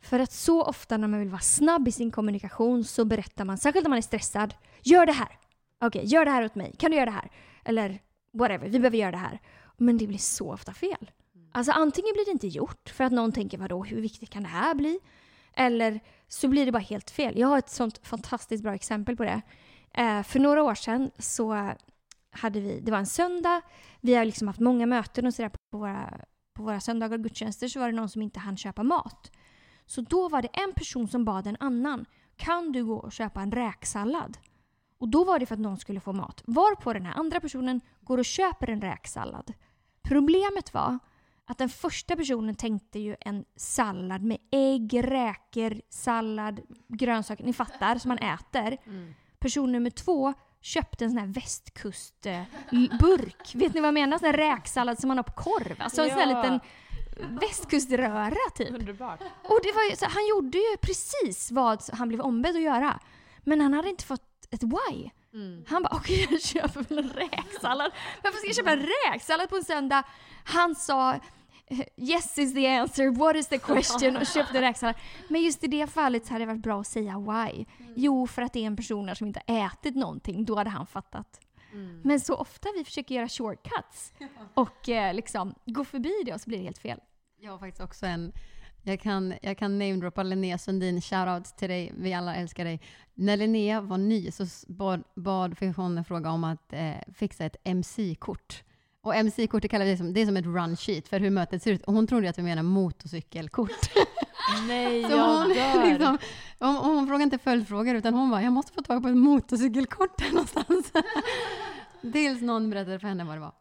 För 0.00 0.18
att 0.18 0.32
så 0.32 0.62
ofta 0.64 0.96
när 0.96 1.08
man 1.08 1.20
vill 1.20 1.28
vara 1.28 1.40
snabb 1.40 1.88
i 1.88 1.92
sin 1.92 2.10
kommunikation 2.10 2.84
så 2.84 3.04
berättar 3.04 3.44
man, 3.44 3.58
särskilt 3.58 3.84
när 3.84 3.90
man 3.90 3.98
är 3.98 4.02
stressad, 4.02 4.54
gör 4.82 5.06
det 5.06 5.12
här. 5.12 5.38
Okej, 5.80 6.04
gör 6.04 6.24
det 6.24 6.30
här 6.30 6.44
åt 6.44 6.54
mig. 6.54 6.74
Kan 6.78 6.90
du 6.90 6.96
göra 6.96 7.06
det 7.06 7.16
här? 7.16 7.30
Eller 7.64 7.98
whatever, 8.32 8.68
vi 8.68 8.78
behöver 8.78 8.98
göra 8.98 9.10
det 9.10 9.16
här. 9.16 9.40
Men 9.76 9.98
det 9.98 10.06
blir 10.06 10.18
så 10.18 10.52
ofta 10.52 10.72
fel. 10.72 11.10
Alltså 11.52 11.72
antingen 11.72 12.12
blir 12.12 12.24
det 12.24 12.30
inte 12.32 12.48
gjort 12.48 12.88
för 12.88 13.04
att 13.04 13.12
någon 13.12 13.32
tänker 13.32 13.58
vadå, 13.58 13.84
hur 13.84 14.00
viktigt 14.00 14.30
kan 14.30 14.42
det 14.42 14.48
här 14.48 14.74
bli? 14.74 15.00
Eller 15.54 16.00
så 16.28 16.48
blir 16.48 16.66
det 16.66 16.72
bara 16.72 16.78
helt 16.78 17.10
fel. 17.10 17.38
Jag 17.38 17.48
har 17.48 17.58
ett 17.58 17.70
sånt 17.70 18.06
fantastiskt 18.06 18.62
bra 18.62 18.74
exempel 18.74 19.16
på 19.16 19.24
det. 19.24 19.42
Eh, 19.94 20.22
för 20.22 20.40
några 20.40 20.62
år 20.62 20.74
sedan 20.74 21.10
så 21.18 21.72
hade 22.30 22.60
vi, 22.60 22.80
det 22.80 22.90
var 22.90 22.98
en 22.98 23.06
söndag, 23.06 23.60
vi 24.00 24.14
har 24.14 24.24
liksom 24.24 24.48
haft 24.48 24.60
många 24.60 24.86
möten 24.86 25.26
och 25.26 25.34
sådär 25.34 25.48
på 25.70 25.78
våra, 25.78 26.20
på 26.56 26.62
våra 26.62 26.80
söndagar 26.80 27.18
och 27.18 27.22
gudstjänster 27.22 27.68
så 27.68 27.80
var 27.80 27.86
det 27.86 27.96
någon 27.96 28.08
som 28.08 28.22
inte 28.22 28.40
hann 28.40 28.56
köpa 28.56 28.82
mat. 28.82 29.32
Så 29.86 30.00
då 30.00 30.28
var 30.28 30.42
det 30.42 30.48
en 30.52 30.72
person 30.72 31.08
som 31.08 31.24
bad 31.24 31.46
en 31.46 31.56
annan, 31.60 32.06
kan 32.36 32.72
du 32.72 32.84
gå 32.84 32.96
och 32.96 33.12
köpa 33.12 33.40
en 33.40 33.52
räksallad? 33.52 34.38
Och 34.98 35.08
då 35.08 35.24
var 35.24 35.38
det 35.38 35.46
för 35.46 35.54
att 35.54 35.60
någon 35.60 35.78
skulle 35.78 36.00
få 36.00 36.12
mat. 36.12 36.42
Varpå 36.46 36.92
den 36.92 37.06
här 37.06 37.14
andra 37.14 37.40
personen 37.40 37.80
går 38.00 38.18
och 38.18 38.24
köper 38.24 38.70
en 38.70 38.80
räksallad. 38.80 39.52
Problemet 40.02 40.74
var 40.74 40.98
att 41.50 41.58
den 41.58 41.68
första 41.68 42.16
personen 42.16 42.54
tänkte 42.54 42.98
ju 42.98 43.16
en 43.20 43.44
sallad 43.56 44.22
med 44.22 44.38
ägg, 44.50 45.00
räkor, 45.04 45.80
sallad, 45.88 46.60
grönsaker. 46.88 47.44
Ni 47.44 47.52
fattar, 47.52 47.98
som 47.98 48.08
man 48.08 48.18
äter. 48.18 48.76
Person 49.38 49.72
nummer 49.72 49.90
två 49.90 50.34
köpte 50.60 51.04
en 51.04 51.10
sån 51.10 51.18
här 51.18 51.26
västkustburk. 51.26 53.54
Vet 53.54 53.74
ni 53.74 53.80
vad 53.80 53.86
jag 53.88 53.94
menar? 53.94 54.18
Sån 54.18 54.26
här 54.26 54.32
räksallad 54.36 54.98
som 55.00 55.08
man 55.08 55.16
har 55.16 55.24
på 55.24 55.32
korv. 55.32 55.76
Alltså 55.78 56.02
en 56.02 56.10
sån 56.10 56.18
här 56.18 56.30
Ja. 56.30 56.42
liten 56.42 56.60
västkuströra 57.40 58.50
typ. 58.54 58.70
Underbart. 58.70 59.20
Och 59.44 59.60
det 59.62 59.72
var 59.72 59.90
ju, 59.90 59.96
så 59.96 60.04
han 60.08 60.26
gjorde 60.28 60.58
ju 60.58 60.76
precis 60.82 61.50
vad 61.50 61.82
han 61.92 62.08
blev 62.08 62.20
ombedd 62.20 62.56
att 62.56 62.62
göra. 62.62 63.00
Men 63.38 63.60
han 63.60 63.74
hade 63.74 63.88
inte 63.88 64.04
fått 64.04 64.46
ett 64.50 64.62
why. 64.62 65.10
Mm. 65.34 65.64
Han 65.68 65.82
bara 65.82 65.96
okej 65.96 66.26
jag 66.30 66.42
köper 66.42 66.82
väl 66.88 66.98
en 66.98 67.10
räksallad. 67.10 67.92
Varför 68.22 68.38
ska 68.38 68.46
jag 68.46 68.56
köpa 68.56 68.72
en 68.72 68.86
räksallad 69.12 69.48
på 69.48 69.56
en 69.56 69.64
söndag? 69.64 70.02
Han 70.44 70.74
sa 70.74 71.20
yes 71.96 72.38
is 72.38 72.54
the 72.54 72.66
answer, 72.66 73.10
what 73.10 73.36
is 73.36 73.48
the 73.48 73.58
question 73.58 74.16
och 74.16 74.26
köpte 74.26 74.60
räksallad. 74.62 74.96
Men 75.28 75.42
just 75.42 75.64
i 75.64 75.66
det 75.66 75.86
fallet 75.86 76.26
så 76.26 76.32
hade 76.32 76.44
det 76.44 76.48
varit 76.48 76.62
bra 76.62 76.80
att 76.80 76.86
säga 76.86 77.18
why. 77.18 77.64
Jo 77.96 78.26
för 78.26 78.42
att 78.42 78.52
det 78.52 78.60
är 78.60 78.66
en 78.66 78.76
person 78.76 79.08
här 79.08 79.14
som 79.14 79.26
inte 79.26 79.42
har 79.46 79.66
ätit 79.66 79.94
någonting, 79.94 80.44
då 80.44 80.56
hade 80.56 80.70
han 80.70 80.86
fattat. 80.86 81.40
Mm. 81.72 82.00
Men 82.04 82.20
så 82.20 82.34
ofta 82.34 82.68
vi 82.78 82.84
försöker 82.84 83.14
göra 83.14 83.28
shortcuts 83.28 84.12
och 84.54 84.88
eh, 84.88 85.14
liksom 85.14 85.54
gå 85.66 85.84
förbi 85.84 86.12
det 86.24 86.34
och 86.34 86.40
så 86.40 86.48
blir 86.48 86.58
det 86.58 86.64
helt 86.64 86.78
fel. 86.78 87.00
Jag 87.40 87.50
har 87.50 87.58
faktiskt 87.58 87.84
också 87.84 88.06
en... 88.06 88.32
Jag 88.82 89.00
kan, 89.00 89.34
jag 89.42 89.58
kan 89.58 89.78
namedroppa 89.78 90.22
Linnea 90.22 90.58
Sundin, 90.58 91.00
shoutout 91.00 91.44
till 91.44 91.68
dig, 91.68 91.92
vi 91.96 92.14
alla 92.14 92.34
älskar 92.34 92.64
dig. 92.64 92.80
När 93.14 93.36
Linnea 93.36 93.80
var 93.80 93.98
ny 93.98 94.30
så 94.30 94.46
bad, 94.68 95.02
bad 95.16 95.58
fick 95.58 95.76
hon 95.76 95.98
en 95.98 96.04
fråga 96.04 96.30
om 96.30 96.44
att 96.44 96.72
eh, 96.72 96.94
fixa 97.14 97.44
ett 97.44 97.56
MC-kort. 97.64 98.62
Och 99.02 99.14
MC-kortet 99.14 99.70
kallar 99.70 99.84
vi 99.84 99.90
det 99.90 99.96
som, 99.96 100.12
det 100.12 100.20
är 100.20 100.26
som 100.26 100.36
ett 100.36 100.44
run 100.44 100.76
sheet 100.76 101.08
för 101.08 101.20
hur 101.20 101.30
mötet 101.30 101.62
ser 101.62 101.72
ut. 101.72 101.82
Och 101.82 101.92
hon 101.94 102.06
trodde 102.06 102.30
att 102.30 102.38
vi 102.38 102.42
menar 102.42 102.62
motorcykelkort. 102.62 103.90
Nej, 104.66 105.04
Så 105.04 105.10
jag 105.10 105.38
hon, 105.38 105.48
dör. 105.48 105.90
liksom, 105.90 106.18
hon, 106.58 106.76
hon 106.76 107.06
frågade 107.06 107.24
inte 107.24 107.38
följdfrågor 107.38 107.94
utan 107.94 108.14
hon 108.14 108.30
bara, 108.30 108.42
jag 108.42 108.52
måste 108.52 108.72
få 108.72 108.82
tag 108.82 109.02
på 109.02 109.08
ett 109.08 109.16
motorcykelkort 109.16 110.20
här 110.20 110.30
någonstans. 110.30 110.92
Tills 112.12 112.42
någon 112.42 112.70
berättade 112.70 112.98
för 112.98 113.08
henne 113.08 113.24
vad 113.24 113.36
det 113.36 113.40
var. 113.40 113.52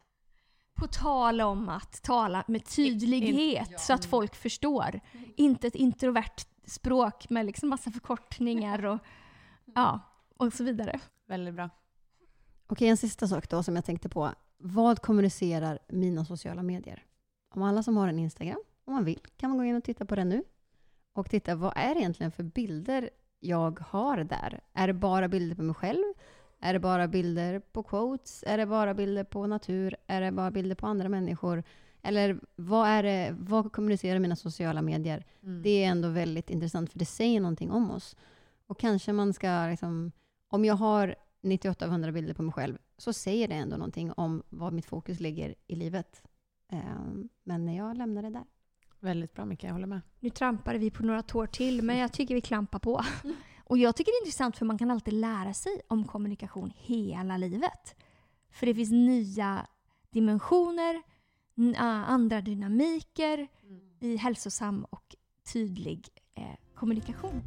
På 0.75 0.87
tal 0.87 1.41
om 1.41 1.69
att 1.69 2.01
tala 2.03 2.43
med 2.47 2.65
tydlighet 2.65 3.79
så 3.79 3.93
att 3.93 4.05
folk 4.05 4.35
förstår. 4.35 4.99
Inte 5.35 5.67
ett 5.67 5.75
introvert 5.75 6.45
språk 6.65 7.29
med 7.29 7.45
liksom 7.45 7.69
massa 7.69 7.91
förkortningar 7.91 8.85
och, 8.85 8.99
ja, 9.75 9.99
och 10.37 10.53
så 10.53 10.63
vidare. 10.63 10.99
Väldigt 11.27 11.53
bra. 11.53 11.69
Okej, 12.67 12.87
en 12.87 12.97
sista 12.97 13.27
sak 13.27 13.49
då 13.49 13.63
som 13.63 13.75
jag 13.75 13.85
tänkte 13.85 14.09
på. 14.09 14.31
Vad 14.61 15.01
kommunicerar 15.01 15.79
mina 15.87 16.25
sociala 16.25 16.63
medier? 16.63 17.05
Om 17.49 17.63
alla 17.63 17.83
som 17.83 17.97
har 17.97 18.07
en 18.07 18.19
Instagram, 18.19 18.59
om 18.85 18.93
man 18.93 19.05
vill, 19.05 19.19
kan 19.37 19.49
man 19.49 19.57
gå 19.57 19.63
in 19.63 19.75
och 19.75 19.83
titta 19.83 20.05
på 20.05 20.15
den 20.15 20.29
nu. 20.29 20.43
Och 21.13 21.29
titta, 21.29 21.55
vad 21.55 21.73
är 21.75 21.93
det 21.93 21.99
egentligen 21.99 22.31
för 22.31 22.43
bilder 22.43 23.09
jag 23.39 23.79
har 23.79 24.17
där? 24.17 24.61
Är 24.73 24.87
det 24.87 24.93
bara 24.93 25.27
bilder 25.27 25.55
på 25.55 25.61
mig 25.61 25.75
själv? 25.75 26.03
Är 26.59 26.73
det 26.73 26.79
bara 26.79 27.07
bilder 27.07 27.59
på 27.59 27.83
quotes? 27.83 28.43
Är 28.47 28.57
det 28.57 28.65
bara 28.65 28.93
bilder 28.93 29.23
på 29.23 29.47
natur? 29.47 29.95
Är 30.07 30.21
det 30.21 30.31
bara 30.31 30.51
bilder 30.51 30.75
på 30.75 30.87
andra 30.87 31.09
människor? 31.09 31.63
Eller 32.01 32.39
vad, 32.55 32.87
är 32.87 33.03
det, 33.03 33.35
vad 33.39 33.71
kommunicerar 33.71 34.19
mina 34.19 34.35
sociala 34.35 34.81
medier? 34.81 35.25
Mm. 35.43 35.61
Det 35.61 35.83
är 35.83 35.87
ändå 35.87 36.09
väldigt 36.09 36.49
intressant 36.49 36.91
för 36.91 36.99
det 36.99 37.05
säger 37.05 37.39
någonting 37.39 37.71
om 37.71 37.91
oss. 37.91 38.15
Och 38.67 38.79
kanske 38.79 39.13
man 39.13 39.33
ska, 39.33 39.67
liksom, 39.69 40.11
om 40.47 40.65
jag 40.65 40.75
har 40.75 41.15
98 41.41 41.85
av 41.85 41.91
100 41.91 42.11
bilder 42.11 42.33
på 42.33 42.43
mig 42.43 42.53
själv, 42.53 42.77
så 43.01 43.13
säger 43.13 43.47
det 43.47 43.55
ändå 43.55 43.77
någonting 43.77 44.11
om 44.11 44.43
var 44.49 44.71
mitt 44.71 44.85
fokus 44.85 45.19
ligger 45.19 45.55
i 45.67 45.75
livet. 45.75 46.23
Ehm, 46.69 47.29
Men 47.43 47.75
jag 47.75 47.97
lämnar 47.97 48.21
det 48.21 48.29
där. 48.29 48.45
Väldigt 48.99 49.33
bra 49.33 49.45
Micke, 49.45 49.63
jag 49.63 49.73
håller 49.73 49.87
med. 49.87 50.01
Nu 50.19 50.29
trampade 50.29 50.79
vi 50.79 50.91
på 50.91 51.03
några 51.03 51.23
tår 51.23 51.45
till, 51.47 51.81
men 51.81 51.97
jag 51.97 52.13
tycker 52.13 52.35
vi 52.35 52.41
klampar 52.41 52.79
på. 52.79 53.01
Och 53.63 53.77
jag 53.77 53.95
tycker 53.95 54.11
det 54.11 54.15
är 54.15 54.25
intressant 54.25 54.57
för 54.57 54.65
man 54.65 54.77
kan 54.77 54.91
alltid 54.91 55.13
lära 55.13 55.53
sig 55.53 55.81
om 55.87 56.07
kommunikation 56.07 56.71
hela 56.75 57.37
livet. 57.37 57.95
För 58.51 58.65
det 58.65 58.75
finns 58.75 58.91
nya 58.91 59.67
dimensioner, 60.09 61.01
andra 62.07 62.41
dynamiker 62.41 63.47
i 63.99 64.15
hälsosam 64.15 64.85
och 64.89 65.15
tydlig 65.53 66.07
eh, 66.35 66.43
kommunikation. 66.75 67.41